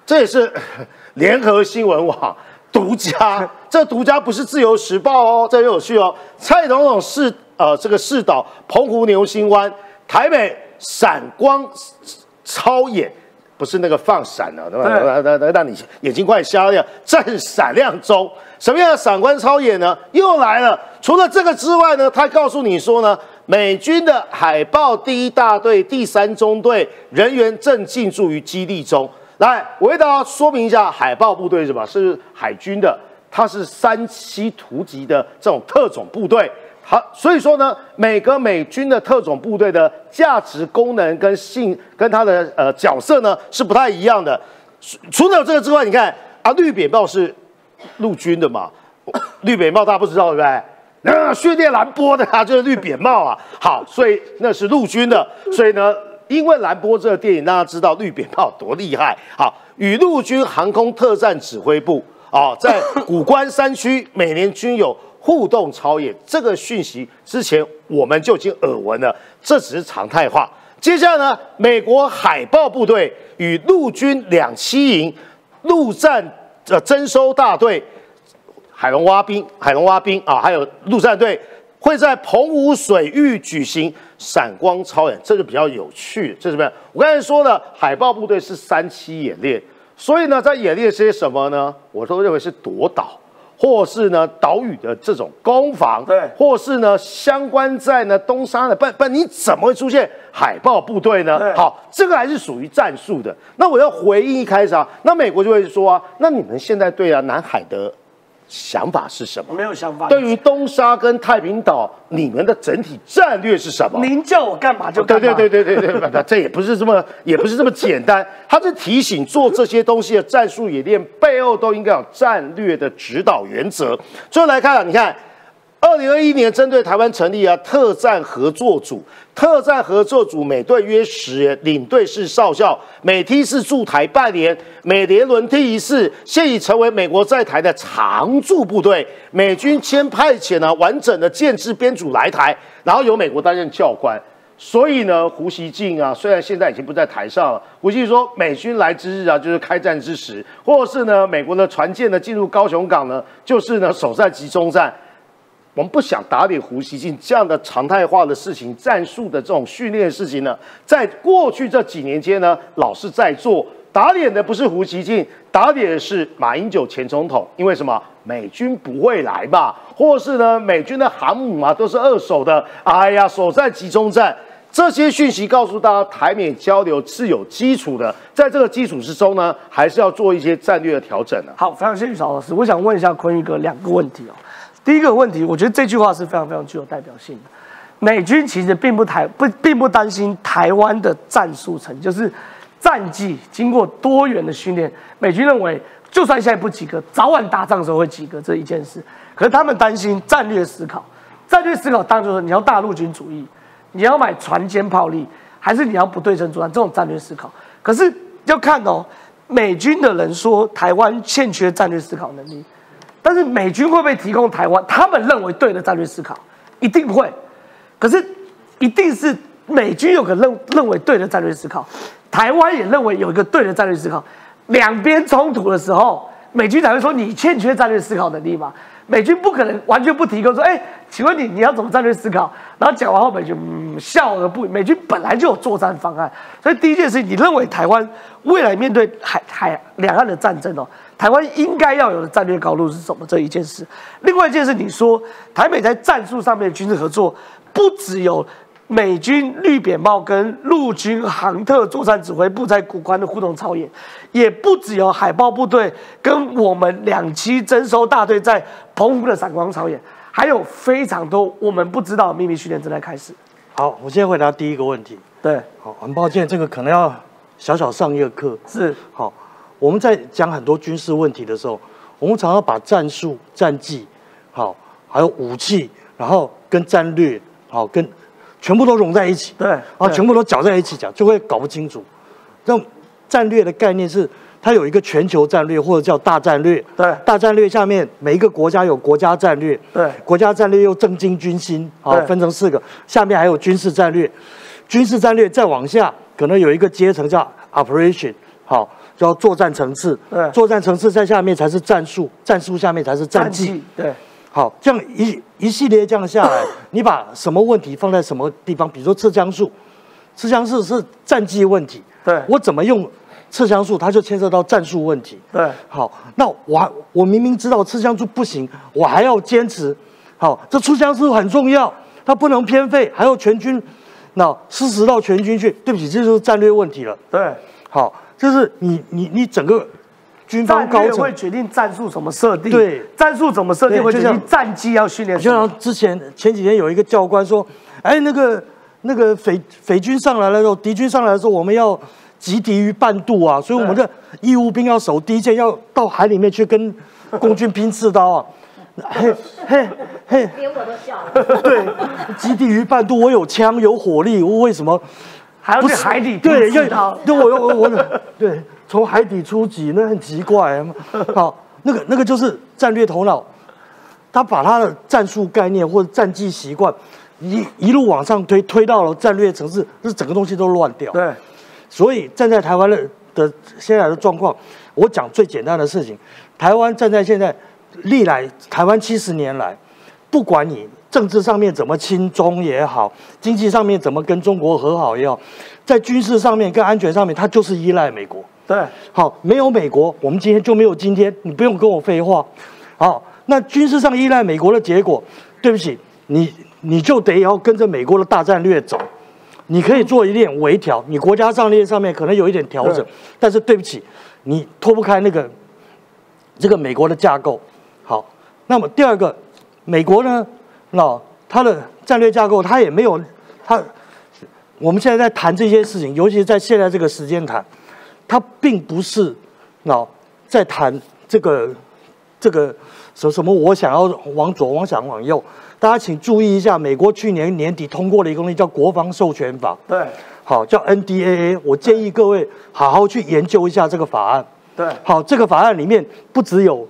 [0.10, 0.52] 这也是
[1.14, 2.36] 联合新闻网
[2.72, 3.48] 独家。
[3.70, 6.16] 这独家不是自由时报哦，这很有趣哦。
[6.40, 7.32] 蔡总统是。
[7.60, 9.70] 呃，这个视导澎湖牛心湾，
[10.08, 11.70] 台北闪光
[12.46, 13.12] 超眼，
[13.58, 15.22] 不是那个放闪了，对吧？
[15.22, 18.32] 那那让你眼睛快瞎掉，正闪亮中。
[18.60, 19.98] 什么样的闪光超眼呢？
[20.14, 20.80] 又来了。
[21.02, 29.10] 除了这个之外呢，他告诉你说呢，美军的海豹第一大队第三中队人员正进驻于基地中。
[29.40, 31.86] 来，我为大家说明一下，海豹部队是吧？
[31.86, 32.98] 是海军的，
[33.32, 36.52] 它是三栖突击的这种特种部队。
[36.84, 44.40] 好，所以说呢，每个美军的特种部队的价值、功能跟性跟它的呃角色呢是不太一样的。
[45.10, 47.34] 除了这个之外，你看啊，绿扁帽是
[47.98, 48.70] 陆军的嘛？
[49.42, 50.62] 绿扁帽大家不知道对不对？
[51.04, 53.38] 那训练蓝波的啊，就是绿扁帽啊。
[53.62, 55.26] 好，所以那是陆军的。
[55.54, 55.94] 所以呢，
[56.30, 59.18] 因为蓝波这个电影，大家知道绿扁帽多厉害。
[59.38, 62.02] 好，与陆军航空特战指挥部
[62.32, 64.96] 啊，在古关山区每年均有。
[65.22, 70.50] 互动超演这个讯息之前我们就已经耳闻了，这只是常态化。
[70.80, 75.14] 接下来呢，美国海豹部队与陆军两栖营、
[75.64, 76.26] 陆战
[76.70, 77.84] 呃征收大队、
[78.72, 81.38] 海龙蛙兵、海龙蛙兵啊，还有陆战队
[81.80, 86.36] 会在澎湖水域举行闪光超演，这就比较有趣。
[86.40, 86.72] 这是什么？
[86.94, 89.62] 我刚才说的海豹部队是三期演练，
[89.98, 91.74] 所以呢，在演练些什么呢？
[91.92, 93.20] 我都认为是夺岛。
[93.62, 101.38] 或是呢岛屿的这种攻防，对，或是呢相关在呢东沙的，不不，你怎么会出现海豹部队呢？
[101.58, 103.36] 好，这个还是属于战术的。
[103.58, 107.94] 那我要回应一开始啊，那美国就会说啊，那你们现在对啊南海的。
[108.50, 109.54] 想法是什么？
[109.54, 110.10] 没有想法。
[110.10, 114.04] 对于东沙跟太平岛，你们的整体战略是什么？
[114.04, 115.34] 您叫我干嘛就干嘛。
[115.36, 118.28] 对对对对对对，这也不是这么，也不是这么简单。
[118.50, 123.98] 他是提醒做这些东西的战术演练背后都应该有战略的指导原则。
[124.30, 125.16] 最后来看，你看。
[125.82, 129.02] 二零二一年，针对台湾成立啊特战合作组，
[129.34, 139.08] 特战合作组每队约十人，领队是少校，每梯是驻台半年，每年轮替一次，现已成为美国在台的常驻部队。
[139.32, 144.20] 美军先派遣了完整的建制编组来台，然后由美国担任教官。
[144.58, 154.94] 所以呢，胡锡进啊，虽然现在已经不在台上了，胡锡进说美军来之日啊，就是开战之时，或是呢，美国的船舰呢进入高雄港呢，就是呢首战集中战。
[155.74, 163.66] 我们不想打脸胡锡进这样的常态化的事情、战术的这种训练事情呢，在过去这几年间呢，老是在做。
[163.92, 167.48] 打脸的不是胡锡进，打脸的是马英九前总统。
[167.58, 168.00] 因为什么？
[168.24, 169.76] 美军不会来吧？
[169.96, 172.64] 或是呢，美军的航母啊都是二手的。
[172.84, 174.36] 哎呀，首战集中战。
[174.72, 181.52] 这些讯息告诉大家，台美交流是有基础的，在这个基础之中呢，还是要做一些战略的调整的。
[181.58, 182.54] 好，非常谢谢邵老师。
[182.54, 184.34] 我想问一下坤一哥两个问题哦。
[184.90, 187.42] 第一个问题，我觉得这句话是非常非常具有代表性的。
[188.00, 192.32] 美军其实并不台不并不担心台湾的战术层就是
[192.80, 195.80] 战绩经过多元的训练，美军认为
[196.10, 199.00] 就算现在不及格，早晚打仗的时候会及格这一件事。
[199.36, 201.06] 可是他们担心战略思考，
[201.48, 203.46] 战略思考当然就是你要大陆军主义。
[203.92, 205.24] 你要买船坚炮利，
[205.60, 206.72] 还是你要不对称作战？
[206.72, 207.52] 这种战略思考，
[207.84, 208.12] 可是
[208.46, 209.06] 要看哦。
[209.46, 212.64] 美军的人说台湾欠缺战略思考能力，
[213.22, 216.38] 但是美军会不会提供台湾他们认为对的战略思考？
[216.80, 217.32] 一定会。
[217.98, 218.26] 可是
[218.80, 219.36] 一定是
[219.68, 221.86] 美军有个认认为对的战略思考，
[222.32, 224.24] 台湾也认为有一个对的战略思考。
[224.68, 228.74] 两边冲突的时候，美军才会说你欠缺战略思考能力嘛？
[229.12, 230.80] 美军不可能完全不提供说，哎，
[231.10, 232.54] 请问你你要怎么战略思考？
[232.78, 234.70] 然后讲完后，美军嗯笑而不语。
[234.70, 236.32] 美军本来就有作战方案，
[236.62, 238.08] 所以第一件事，你认为台湾
[238.44, 240.88] 未来面对海海两岸的战争哦，
[241.18, 243.26] 台湾应该要有的战略高度是什么？
[243.26, 243.84] 这一件事。
[244.22, 245.20] 另外一件事，你说
[245.56, 247.34] 台美在战术上面军事合作，
[247.74, 248.46] 不只有。
[248.92, 253.88] 美军绿扁帽跟陆军航特作战指挥部在古关的互动操演，
[254.32, 258.66] 也不只有海豹部队跟我们两栖征收大队在
[258.96, 263.32] 澎湖的闪光操演，还有非常多我们不知道的秘密训练正在开始。
[263.76, 265.20] 好，我先回答第一个问题。
[265.40, 267.14] 对，好，很抱歉，这个可能要
[267.60, 268.58] 小小上一个课。
[268.66, 269.32] 是，好，
[269.78, 271.80] 我们在讲很多军事问题的时候，
[272.18, 274.08] 我们常常把战术、战绩，
[274.52, 274.76] 好，
[275.08, 275.88] 还有武器，
[276.18, 278.10] 然后跟战略，好跟。
[278.62, 282.04] 全部都融在一起，对，啊，全部都搅在一起讲，就会搞不清楚。
[282.66, 282.86] 这种
[283.28, 284.30] 战略的概念是，
[284.62, 294.30] 它有一个全球战略或者叫大战略，对，大战略下面每一个国家有国家战略，对，国家战略又政经军心，啊，分成四个，下面还有军事战略，
[294.88, 298.34] 军事战略再往下可能有一个阶层叫 operation，
[298.66, 304.14] 好，叫作战层次，对，作战层次在下面才是战术，战术下面才是战绩，对。
[304.52, 308.90] 好，这样一一系列这样下来， 你把什么问题放在什么地方？
[308.90, 309.72] 比如说刺枪术，
[310.36, 312.02] 刺枪术是战绩问题。
[312.26, 313.08] 对，我怎么用
[313.52, 315.40] 刺枪术，它就牵涉到战术问题。
[315.52, 319.96] 对，好，那我我明明知道刺枪术不行，我还要坚持。
[320.38, 321.94] 好，这出枪术很重要，
[322.26, 323.82] 它不能偏废，还要全军，
[324.34, 325.70] 那施实到全军去。
[325.86, 327.16] 对不起，这就是战略问题了。
[327.30, 327.54] 对，
[327.88, 329.88] 好，就是你你你整个。
[330.50, 335.38] 军方高层会决定战术怎么设定，对，战术怎么设定会决定战机要训练。
[335.38, 337.64] 就像之前前几天有一个教官说，
[338.02, 338.62] 哎，那个
[339.04, 341.98] 那个匪匪军上来了之后，敌军上来的时候，我们要
[342.40, 344.10] 击敌于半渡啊，所以我们的
[344.42, 346.92] 义务兵要守第一线，要到海里面去跟
[347.40, 348.46] 共军拼刺刀啊。
[349.02, 349.34] 嘿
[349.66, 349.88] 嘿
[350.28, 351.62] 嘿，连我都笑了。
[351.62, 351.86] 对，
[352.38, 355.00] 击敌于半渡，我有枪有火力，我为什么
[355.62, 357.90] 还要去海底对，要对我我我
[358.38, 358.62] 对。
[358.88, 360.84] 从海底出击，那很奇怪。
[361.36, 363.46] 好，那个那个就是战略头脑，
[364.34, 366.92] 他把他的战术概念或者战绩习惯
[367.40, 371.12] 一一路往上推，推到了战略层次，这整个东西都乱掉。
[371.12, 371.32] 对，
[371.88, 372.98] 所以站在台湾的
[373.36, 374.56] 的现在的状况，
[374.96, 376.18] 我讲最简单的事情：
[376.58, 377.56] 台湾站在现在
[378.06, 379.78] 历来台湾七十年来，
[380.32, 385.40] 不管你政治上面怎么亲中也好，经济上面怎么跟中国和好也好，
[385.86, 388.44] 在军事上面跟安全上面，它就是依赖美国。
[388.68, 388.78] 对，
[389.12, 391.36] 好，没有美国，我们今天就没有今天。
[391.42, 392.46] 你不用跟我废话。
[392.98, 395.24] 好，那军事上依赖美国的结果，
[395.60, 395.98] 对不起，
[396.28, 398.96] 你你就得要跟着美国的大战略走。
[399.72, 403.04] 你可以做一点微调，你国家战略上面可能有一点调整，
[403.40, 404.04] 但是对不起，
[404.44, 405.50] 你脱不开那个
[406.60, 407.60] 这个美国的架构。
[408.04, 408.24] 好，
[408.68, 409.36] 那么第二个，
[409.86, 410.46] 美国呢，
[410.92, 413.20] 那它的战略架构，它也没有
[413.66, 413.82] 它。
[414.80, 417.64] 我们现在在谈这些事情，尤其是在现在这个时间谈。
[418.28, 419.36] 它并不是，
[419.84, 420.08] 那，
[420.48, 421.68] 在谈这个
[422.40, 422.74] 这个
[423.16, 423.52] 什什么？
[423.52, 424.04] 我想要
[424.36, 425.44] 往左，我想往右。
[425.80, 429.74] 大家请注意一下，美国去年年底通过了一个东西，叫《国防授权法》。
[429.90, 430.06] 对，
[430.44, 431.60] 好，叫 NDAA。
[431.64, 434.46] 我建议各位好好去研究一下这个法案。
[434.76, 436.88] 对，好，这个法案里面不只有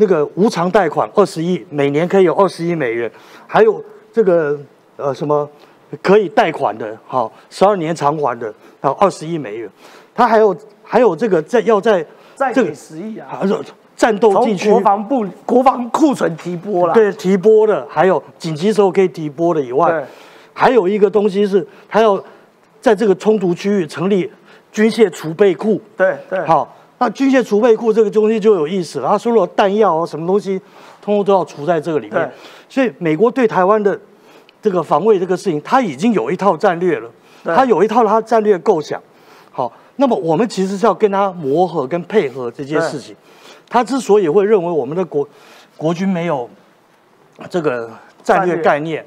[0.00, 3.10] 那个无偿贷款二十亿，每年可以有二十亿美元，
[3.46, 4.58] 还有这个
[4.96, 5.48] 呃什么
[6.02, 9.68] 可以贷款的，好，十二年偿还的，好，二十亿美元。
[10.14, 12.04] 他还有还有这个在要在
[12.54, 13.40] 这个十亿啊，
[13.96, 20.06] 战斗地区国防部国防库存提拨了，对，提拨的，还有紧急时候可以提拨的以外，
[20.52, 22.22] 还有一个东西是，他要
[22.80, 24.30] 在这个冲突区域成立
[24.70, 30.60] 军械储备库，对对，好，那军械储备库这个东西就有意思了，它所有弹药啊什么东西，
[31.00, 32.32] 通通都要储在这个里面，
[32.68, 33.98] 所以美国对台湾的
[34.60, 37.10] 这个防卫这个事情，它已经有一套战略了，
[37.44, 39.00] 它有一套它战略构想，
[39.50, 43.14] 好，那么我们其实是要跟他磨合跟配合这件事情。
[43.68, 45.28] 他之所以会认为我们的国
[45.76, 46.48] 国军没有
[47.50, 47.90] 这个
[48.22, 48.56] 战略。
[48.56, 49.04] 概念，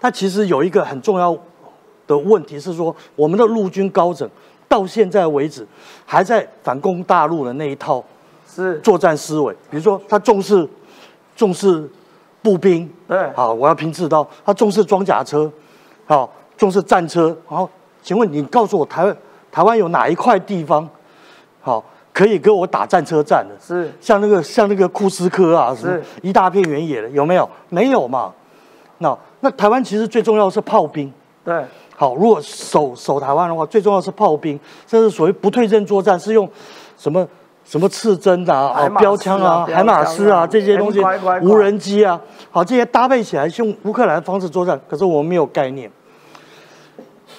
[0.00, 1.36] 他其实有一个很重要
[2.06, 4.28] 的问题是说，我们的陆军高层
[4.72, 5.66] 到现在为止
[6.06, 8.02] 还在反攻大陆的那一套
[8.48, 9.52] 是作战思维。
[9.70, 10.66] 比如说，他重视
[11.36, 11.86] 重视
[12.40, 15.52] 步兵，对，好，我要拼刺刀；他重视装甲车，
[16.06, 17.36] 好，重视战车。
[17.44, 17.68] 好，
[18.02, 19.14] 请问你告诉我，台湾
[19.50, 20.88] 台湾有哪一块地方
[21.60, 21.84] 好？
[22.14, 27.48] 可以给我打战车战的，是像那个像那个库斯科啊，是一大片原野的，有没有？
[27.68, 28.32] 没有嘛？
[28.98, 31.12] 那那台湾其实最重要的是炮兵，
[31.44, 31.62] 对，
[32.02, 36.48] 好，如果守守台湾的话，最重要是炮兵，这是所谓不退阵作战，是用
[36.98, 37.24] 什么
[37.64, 40.98] 什么刺针啊、啊标枪啊、海马斯啊这些东西，
[41.42, 45.88] 无人机啊，好，这些搭配起来用乌克兰的方式作战，可是我们没有概念。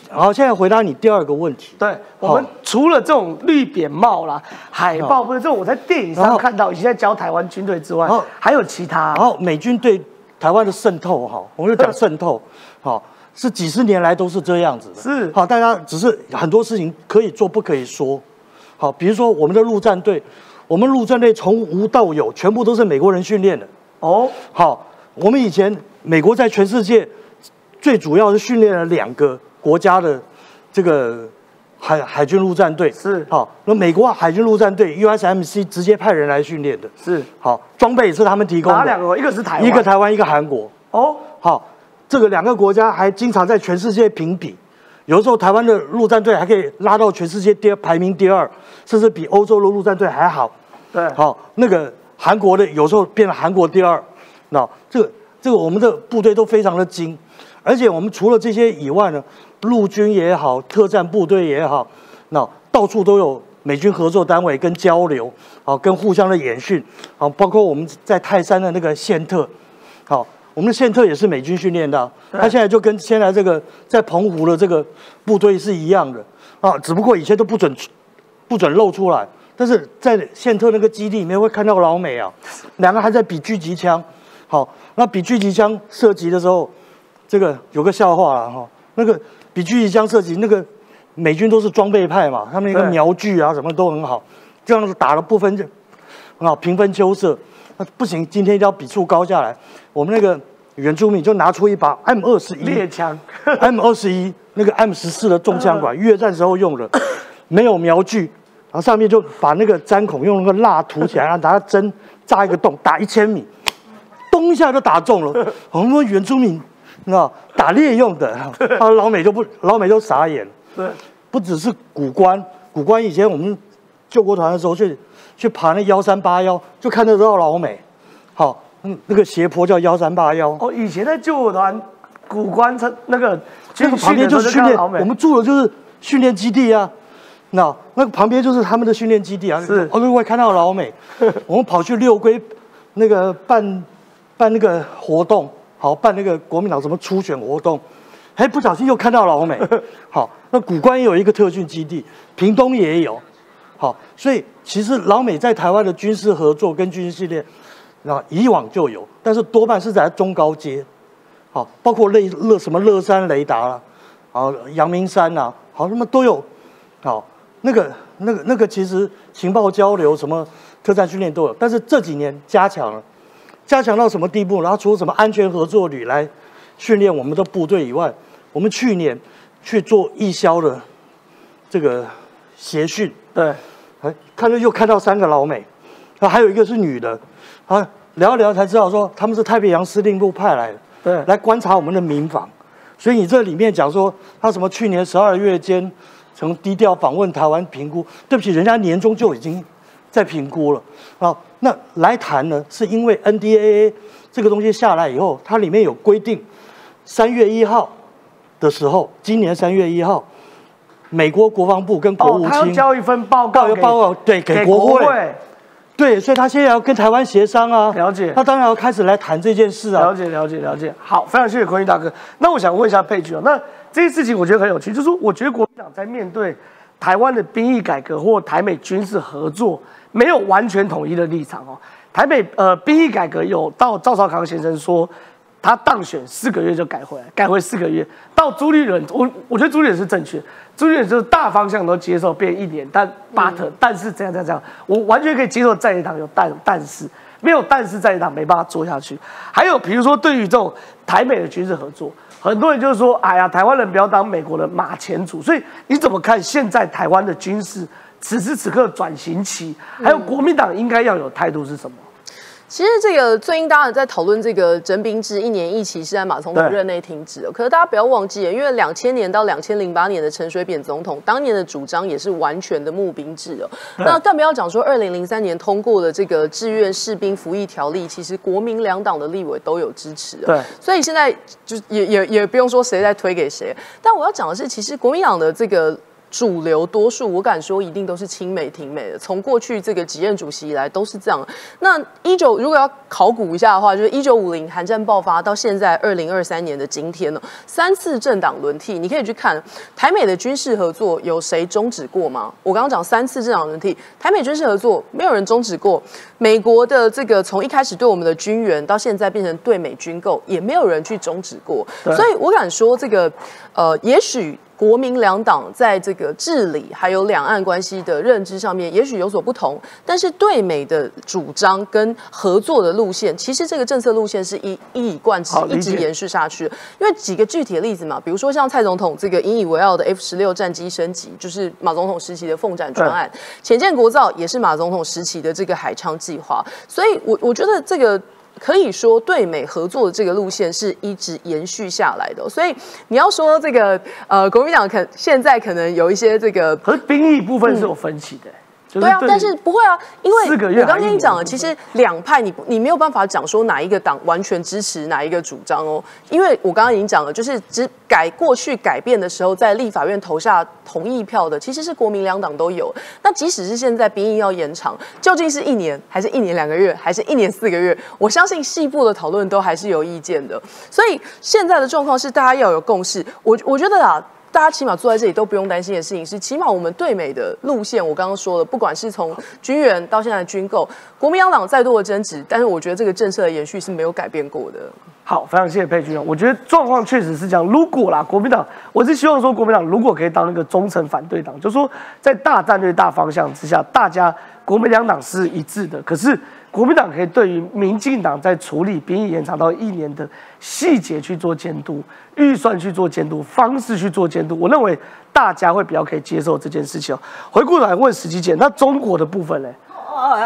[0.10, 1.76] 好，现在回答你第二个问题。
[1.78, 4.42] 对我们除了这种绿扁帽啦、
[4.72, 8.10] 海报，不是这种我在电影上看到，以前在教台湾军队之外，
[8.40, 9.14] 还有其他。
[9.18, 10.02] 然后美军对
[10.40, 12.42] 台湾的渗透，哈，我们就讲渗透，
[12.82, 13.04] 好，
[13.36, 15.02] 是几十年来都是这样子的。
[15.02, 18.22] 是，好，大家只是很多事情可以做，不可以说。
[18.78, 20.22] 好，比如说我们的陆战队，
[20.68, 23.68] 我们陆战队从无到有，全部都是美国人训练的。
[24.00, 27.08] 哦，好，我们以前美国在全世界
[27.82, 29.40] 最主要是训练了两个。
[29.64, 30.22] 国家的
[30.74, 31.26] 这个
[31.80, 38.80] 海海军陆战队是好，那美国海军陆战队 USMC 直接派人来训练的，是好，装备也是他们提供的。
[38.80, 39.18] 哪两个？
[39.18, 40.70] 一个是台湾，一个台湾，一个韩国。
[40.92, 41.66] 哦，好，
[42.14, 44.56] 这个两个国家还经常在全世界评比，
[45.06, 48.48] 有时候台湾的陆战队还可以拉到全世界第二，排名第二，
[48.86, 50.52] 甚至比欧洲的陆战队还好。
[50.92, 54.00] 对，好，那个韩国的有时候变了韩国第二，
[54.50, 55.12] 那这个
[55.42, 57.18] 这个我们的部队都非常的精，
[57.64, 59.24] 而且我们除了这些以外呢。
[59.62, 61.88] 陆军也好，特战部队也好，
[62.30, 65.32] 那到处都有美军合作单位跟交流，
[65.64, 66.84] 好，跟互相的演训，
[67.18, 69.50] 好，包括我们在泰山的那个宪特，
[70.06, 74.86] 好，我们的宪特也是美军训练的，他现在就跟现在这个在澎湖的这个
[75.26, 76.24] 部队是一样的，
[76.62, 77.76] 啊，只不过以前都不准
[78.48, 82.32] 不准露出来，但是在宪特那个基地里面会看到老美啊，
[82.78, 84.04] 两个还在比狙击枪，
[84.48, 86.70] 好，那比狙击枪射击的时候，
[87.28, 89.20] 这个有个笑话了哈，那个。
[89.56, 90.66] 比狙击枪射击，那个
[91.14, 94.24] 美军都是装备派嘛，他们那个瞄具啊什么都很好，
[94.66, 95.64] 这样子打了不分就
[96.40, 97.38] 很好，平分秋色。
[97.78, 99.56] 那不行，今天一定要比数高下来。
[99.92, 100.40] 我们那个
[100.76, 103.18] 原住民就拿出一把 M 二十一猎枪，
[103.60, 106.90] M 二十一那个 M 十四的重枪管，越战时候用的，
[107.48, 108.22] 没有瞄具，
[108.72, 111.92] 然后上面就把那个粘孔用那个蜡涂起来，然后拿针
[112.26, 113.46] 扎一个洞，打一千米，
[114.32, 115.54] 咚一下就打中了。
[115.72, 116.62] 我们原住民。
[117.06, 118.32] 你知道打猎用的，
[118.80, 120.48] 啊，老美就不，老美就傻眼。
[120.74, 120.88] 对，
[121.30, 123.58] 不只是古关，古关以前我们
[124.10, 124.98] 救国团的时候去
[125.36, 127.80] 去爬那幺三八幺，就看得到老美。
[128.34, 130.50] 好，嗯，那个斜坡叫幺三八幺。
[130.60, 131.82] 哦，以前在救火团
[132.28, 133.40] 古关，它那个
[133.80, 135.72] 那个旁边就是训练，我们住的就是
[136.02, 136.90] 训练基地啊。
[137.52, 139.62] 那那个旁边就是他们的训练基地啊。
[139.62, 140.94] 是，哦，会看到老美。
[141.48, 142.42] 我们跑去六龟
[142.96, 143.84] 那个办
[144.38, 145.50] 办那个活动。
[145.78, 147.78] 好办那个国民党什么初选活动，
[148.36, 149.60] 哎不小心又看到老美。
[150.10, 152.06] 好，那古关也有一个特训基地，
[152.38, 153.22] 屏东也有。
[153.78, 157.44] 好，所以其实老美在台湾的军事合作跟军事训练，
[158.04, 160.86] 那以往就有，但是多半是在中高阶。
[161.52, 163.82] 好，包括乐乐什么乐山雷达啦，
[164.32, 166.44] 好阳明山呐，好什么都有。
[167.02, 167.26] 好，
[167.62, 170.48] 那个那个那个其实情报交流什么
[170.84, 173.02] 特战训练都有，但是这几年加强了。
[173.66, 174.62] 加强到什么地步？
[174.62, 176.28] 然后除了什么安全合作旅来
[176.78, 178.14] 训练我们的部队以外，
[178.52, 179.18] 我们去年
[179.62, 180.82] 去做义消的
[181.70, 182.06] 这个
[182.58, 183.54] 协训，对，
[184.02, 185.64] 哎，看到又看到三个老美，
[186.20, 187.20] 啊，还有一个是女的，
[187.68, 192.48] 啊，聊一聊才知道说他们是太平洋司令部派来的，对，来观察我们的民防。
[192.98, 195.92] 所以你这里面讲说他什么去年十二月间
[196.34, 199.64] 从低调访问台湾评估，对不起，人家年终就已经
[200.12, 200.82] 在评估了，
[201.20, 201.36] 啊。
[201.60, 203.94] 那来谈呢，是因为 NDAA
[204.32, 206.44] 这个东西下来以后，它里面有规定，
[207.06, 207.90] 三月一号
[208.60, 210.24] 的时候，今年三月一号，
[211.14, 215.36] 美国国防部跟国务卿交一份报告，报告对给国会。
[215.96, 218.34] 对，所以他现在要跟台湾协商啊，了解。
[218.36, 220.92] 他当然要开始来谈这件事啊，了解，了解，了解。
[220.98, 222.12] 好，非常谢谢坤毅大哥。
[222.40, 223.62] 那我想问一下佩君啊，那
[223.92, 226.56] 这些事情我觉得很有趣，就是说，我觉得国民党在面对
[227.00, 229.80] 台湾的兵役改革或台美军事合作，
[230.12, 231.78] 没有完全统一的立场哦。
[232.12, 235.08] 台美呃兵役改革有到赵少康先生说。
[235.64, 238.06] 他当选四个月就改回来，改回四个月。
[238.36, 240.38] 到朱立伦，我我觉得朱立伦是正确。
[240.76, 247.10] 朱立伦就是大方向都接受，变一年，但 but 但是这样这样这样，我完全可以接受在野党有但但是
[247.40, 249.18] 没有但是在野党没办法做下去。
[249.54, 250.74] 还有比如说对于这种
[251.06, 252.12] 台美的军事合作，
[252.42, 255.42] 很多人就是说，哎呀，台湾人不要当美国的马前卒。
[255.42, 257.88] 所以你怎么看现在台湾的军事
[258.20, 261.96] 此时此刻转型期，还有国民党应该要有态度是什么？
[262.68, 273.70] 其实这个最近大家在讨论这个征兵制一年一期是在马总统任内停止，可是大家不要忘记，因为两千年到两千零八年的陈水扁总统当年的主张也是完全的募兵制哦。
[273.98, 280.38] 那更不要讲说二零零三年通过的这个志愿士兵服役条例，其实国民两党的立委都有支持。
[280.38, 281.32] 对，所以现在
[281.66, 285.96] 就也也也不用说谁在推给谁，但我要讲的是，其实国民党的这个。
[286.34, 289.20] 主流多数，我敢说一定都是亲美挺美的。
[289.20, 291.48] 从过去这个几任主席以来都是这样。
[291.80, 299.62] 那一九如果要考古一下的话，就是一九五零韩战爆发到现在二零二三年的今天呢，三次政党轮替，你可以去看
[299.96, 302.52] 台美的军事合作有谁终止过吗？
[302.64, 306.02] 我刚刚讲三次政党轮替，台美军事合作没有人终止过。
[306.40, 311.86] 美国的这个从一开始对我们的军援到现在变成对美军购，也没有人去终止过。
[312.04, 313.32] 所以我敢说这个，
[313.74, 314.58] 呃，也许。
[314.76, 326.66] 国民两党在这个治理还有两岸关系的认知上面，也许有所不同，但是对美的主张跟合作的路线，其实这个政策路线是一一以贯之，一直延续下去。
[327.00, 333.30] 因为几个具体的例子嘛，比如说像蔡总统这个引以为傲的 F 十六战机升级，就是马总统时期的凤展专案；
[333.62, 336.64] 浅见国造也是马总统时期的这个海昌计划。
[336.88, 338.22] 所以，我我觉得这个。
[338.64, 342.48] 可以说，对美合作的这个路线是一直延续下来的。
[342.50, 342.74] 所以
[343.10, 344.00] 你要说这个，
[344.30, 348.50] 呃，国民党可现在可能有一些这个，和兵役部分是有分歧的。
[348.94, 362.94] 对啊，但是不会啊，因为我刚跟你讲了，其实两派你你没有办法讲说哪一个党完全支持哪一个主张哦，因为我刚刚已经讲了，就是只改过去改变的时候，在立法院投下同意票的，其实是国民两党都有。
[363.24, 367.98] 那即使是现在兵役要延长，究竟是一年还是一年两个月，还是一年四个月？
[368.20, 370.62] 我相信细部的讨论都还是有意见的。
[370.92, 373.26] 所以现在的状况是大家要有共识。
[373.42, 374.24] 我我觉得啊。
[374.54, 380.88] 大家起码坐在这里都不用担心的事情是，起码我们对美的路线，我刚刚说了，不管是从军援到现在的军购，
[381.18, 384.80] 国民党再多的争执，但是我觉得这个政策的延续是没有改变过的。
[385.24, 387.66] 好，非常谢谢佩君，我觉得状况确实是这样。
[387.66, 391.90] 如果啦，国民党，我是希望说国民党如果可以当那个忠诚反对党，就说
[392.22, 394.34] 在大战略大方向之下，大家
[394.64, 396.40] 国民两党是一致的，可是。
[396.74, 400.28] 国民党可以对于民进党在处理兵役延长到一年的
[400.60, 402.02] 细节去做监督，
[402.36, 404.58] 预算去做监督，方式去做监督。
[404.60, 404.98] 我认为
[405.32, 407.16] 大家会比较可以接受这件事情。
[407.52, 409.70] 回过来问实际检，那中国的部分呢？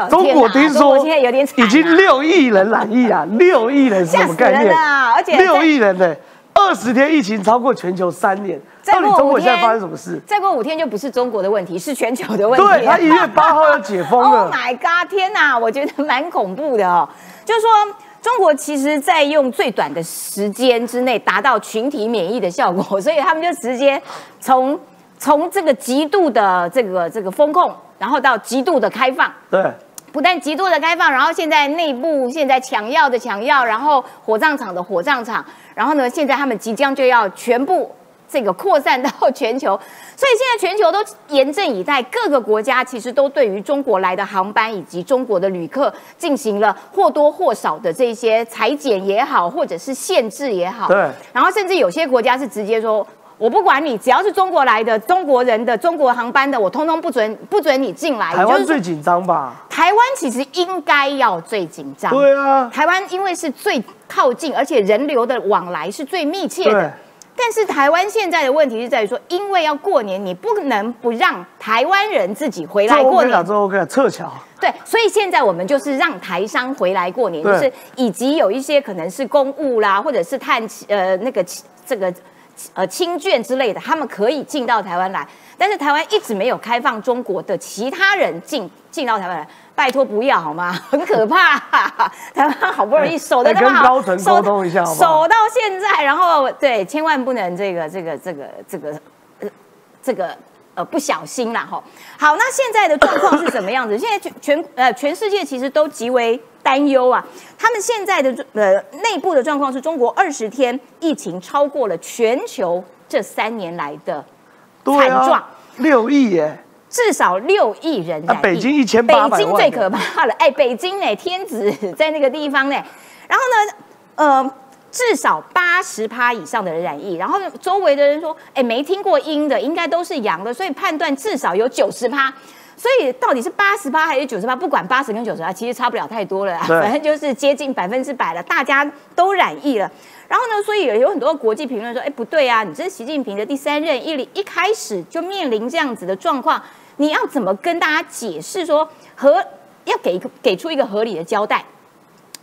[0.09, 4.75] 中国听说现在有点已经六亿人染疫啊，六亿人是什么概念？
[4.75, 6.13] 而且六亿人呢，
[6.58, 8.60] 二十天疫情超过全球三年。
[8.86, 10.18] 到底中国现在发生什么事？
[10.26, 12.66] 再过五天就不是中国的问题，是全球的问题。
[12.66, 14.45] 对他一月八号要解封了。
[14.47, 15.10] Oh my god！
[15.10, 17.08] 天哪，我觉得蛮恐怖的哦。
[17.43, 17.70] 就是说，
[18.22, 24.01] 中国其实在用最短的时间之内达到群体免疫的效果，所以他们就直接
[24.39, 24.80] 从
[25.18, 29.30] 从这个极度的这个这个风控，然后到极度的开放。
[29.49, 29.70] 对，
[30.18, 35.45] 不但极度的开放，然后现在内部现在抢药的抢药，然后火葬场的火葬场，
[35.76, 37.91] 然后呢，现在他们即将就要全部。
[38.30, 39.68] 这个扩散到全球，
[40.18, 40.99] 所以现在全球都
[41.30, 50.89] 严阵以待，各个国家其实都对于中国来的航班以及中国的旅客进行了或多或少的这些裁剪也好，或者是限制也好。
[50.89, 51.09] 对。
[51.32, 53.07] 然后甚至有些国家是直接说，
[53.38, 58.34] 我不管你，只要是中国来的中国人的中国航班的，我通通不准不准你进来。
[58.34, 59.54] 台湾最紧张吧？
[59.70, 62.12] 台湾其实应该要最紧张。
[62.12, 62.70] 对啊。
[62.74, 66.92] 台湾因为是最靠近，而且人流的往来是最密切的。
[67.40, 73.46] 但是台湾现在的问题是在于说，因为要过年，你不能不让台湾人自己回来过年。
[73.46, 74.34] 这 OK，撤侨。
[74.60, 81.46] 对，所以现在我们就是让台商回来过年，就是以及有一些可能是公务啦，或者是探呃那个
[81.86, 82.12] 这个
[82.74, 85.28] 呃亲眷之类的，他们可以进到台湾来。
[85.58, 89.47] 但是台湾一直没有开放中国的其他人进进到台湾来。
[89.76, 90.74] 拜托不要好吗？
[90.89, 91.60] 很可怕，
[92.34, 98.91] 台湾好不容易守的那么好，跟高层沟通一下好守到现在，然后对，千万不能这个这个这个这个
[99.41, 99.49] 呃
[100.01, 100.36] 这个
[100.78, 101.84] 呃不小心啦哈。
[102.19, 103.97] 好，那现在的状况是什么样子？
[103.99, 107.25] 现在全全呃全世界其实都极为担忧啊。
[107.57, 114.23] 他们现在的呃内部的状况是中国二十天疫情超过了全球这三年来的
[114.86, 115.43] 惨状，
[115.78, 116.63] 六亿耶。
[116.89, 120.34] 至少六亿人染疫，北京一千八百万，北京最可怕了。
[120.39, 122.75] 哎，北京呢，天子在那个地方呢。
[123.28, 123.73] 然后呢，
[124.15, 124.51] 呃，
[124.92, 127.16] 至少八十趴以上的人染疫。
[127.16, 132.34] 然后周围的人说，哎，没听过阴的，应该都是阳的，所以判断至少有九十趴。
[132.76, 134.56] 所以到底是八十趴还是九十趴？
[134.56, 139.92] 不管八十跟九十趴，其实差不了太多了，反正就是接近百分之百了，大家都染疫了。
[140.28, 146.62] 然后呢，所以有很多国际评论说，哎，不对啊，你这是习近平的第三任，一一开始就面临这样子的状况。
[146.98, 149.44] 你要怎么跟大家解释说和
[149.86, 151.66] 要给给出一个合理的交代？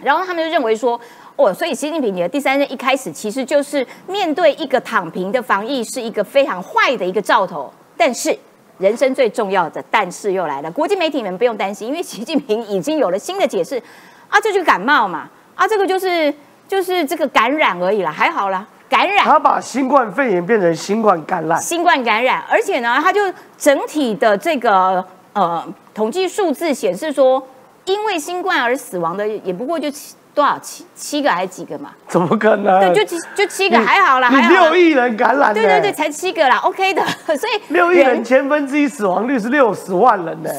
[0.01, 1.01] 然后他们就认为说，
[1.37, 7.73] 哦，所以习近平你的第三任一开始其实就是面对一个躺平的防疫是一个非常坏的一个兆头。
[7.97, 8.37] 但是
[8.79, 13.81] 人生最重要的但是又来了，国际媒体们不用担心，因为习近平已经有了新的解释
[14.29, 16.33] 啊，这就感冒嘛，啊，这个就是
[16.69, 18.67] 就是这个感染而已了，还好啦。
[18.89, 23.21] 感染，他把新冠肺炎变成新冠感染，新冠感染，而且呢，他就
[23.59, 27.45] 整体的这个呃统计数字显示说，
[27.87, 31.93] 因为新冠而死亡的也不过就七多少七七个还是几个嘛？
[32.09, 32.93] 怎么可能？
[32.93, 37.03] 对，就七就七个还好啦，你六亿人感染，对对对，才七个啦，OK 的，
[37.39, 40.51] 所以六亿人千分之一死亡率是六十万人呢。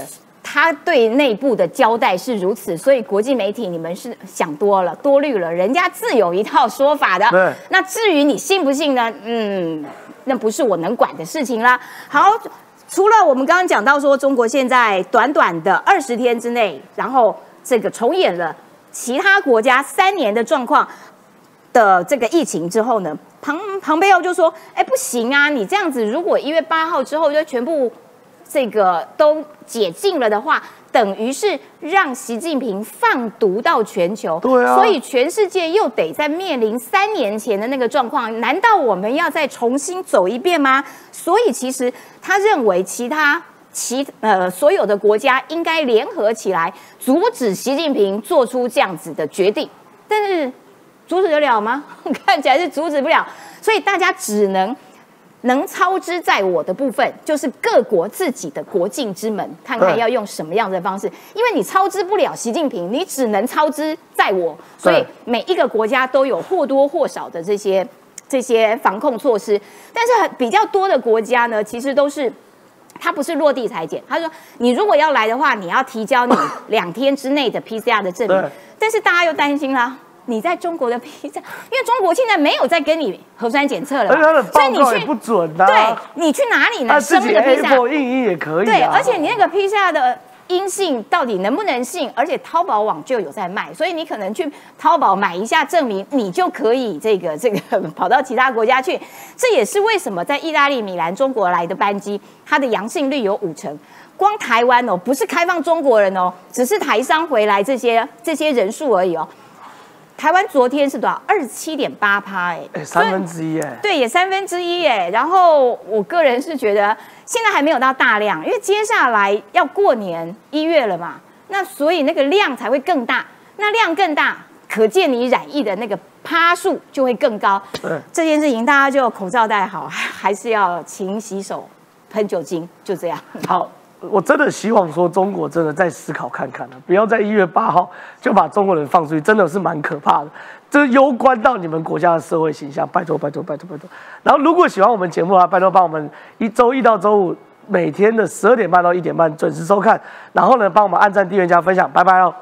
[0.42, 5.52] 他对内部的交代是如此，所以国际媒体你们是想多了，多虑了。
[5.52, 7.28] 人家自有一套说法的。
[7.32, 7.52] 对。
[7.70, 9.12] 那至于你信不信呢？
[9.26, 9.84] 嗯，
[10.26, 11.78] 那不是我能管的事情啦。
[12.08, 12.32] 好，
[12.88, 18.56] 除了我们刚刚讲到说，中国现在短短的二十天之内，然后这个重演了
[18.96, 20.88] 其他国家三年的状况
[21.74, 27.92] 的这个疫情之后呢，庞庞贝奥就说：“哎，不行啊，你这样子，如果一月八号之后就全部。”
[28.48, 34.40] 这个都解禁了的话，等于是让习近平放毒到全球。
[34.40, 38.40] 对啊，所以全世界又得在面临三年前的那个状况。
[38.40, 40.82] 难道我们要再重新走一遍吗？
[41.12, 41.92] 所以其实
[42.22, 43.42] 他认为，其他
[43.76, 49.70] 其呃所有的国家应该联合起来，阻止习近平做出这样子的决定。
[50.08, 50.50] 但是
[51.06, 51.84] 阻止得了吗？
[52.26, 53.28] 看起来是阻止不了。
[53.62, 54.74] 所以大家只能。
[55.42, 61.06] 能操之在我的部分，就是各国自己的国境之门，看看要用什么样的方式。
[61.36, 64.58] 因为你操之不了习近平，你只能操之在我。
[64.76, 67.88] 所以每一个国家都有或多或少的这些
[68.28, 69.62] 这些防控措施。
[69.94, 72.34] 但是比较多的国家呢，其实都是
[73.00, 74.02] 他不是落地裁剪。
[74.08, 74.30] 他说，
[74.60, 76.36] 你如果要来的话，你要提交你
[76.68, 78.44] 两天之内的 PCR 的证明。
[78.78, 79.96] 但是大家又担心啦。
[80.28, 85.64] 你在中国的 PCR，，因为中国现在没有在跟你核酸检测了，所以你去不准的。
[85.68, 85.76] 对，
[86.16, 87.00] 你去哪里呢？
[87.00, 88.66] 自己 A 4印印也可以。
[88.66, 90.18] 对，而且你那个 PCR 的
[90.48, 92.12] 阴性到底能不能信？
[92.16, 99.00] 而且淘宝网就有在卖，所以你可能去淘宝买一下证明，你就可以这个这个跑到其他国家去。
[99.36, 103.78] 这也是为什么在意大利米兰中国来的班机，它的阳性率有五成。
[104.18, 109.28] 光台湾哦，不是开放中国人哦，只是台商回来这些这些人数而已哦。
[110.18, 111.22] 台湾昨天是多少？
[111.28, 115.10] 二十七点八趴，哎，三分之一，哎，对，也三分之一，哎。
[115.10, 116.96] 然后我个人是觉得，
[117.26, 123.26] 现在还没有到大量，因为接下来要过年一月了嘛，那所以那个量才会更大。
[123.58, 124.38] 那量更大，
[124.70, 127.62] 可见你染疫的那个趴数就会更高。
[127.82, 131.70] 对，这件事情大家就口罩戴好，还是要勤洗手、
[132.10, 133.20] 喷酒精，就这样。
[133.48, 133.70] 好。
[134.10, 137.90] 我真的希望说中国真的再思考看看了，不要在一月八号
[138.22, 140.28] 就把中国人放出去，真的是蛮可怕的。
[140.70, 143.90] 这攸关到你们国家的社会形象，拜托拜托拜托拜托。
[144.24, 147.36] 然后如果喜欢我们节目啊，拜托帮我们一周一到周五
[147.68, 150.00] 每天的十二点半到一点半准时收看，
[150.34, 152.34] 然后呢帮我们按赞、订阅、加分享，拜拜哦。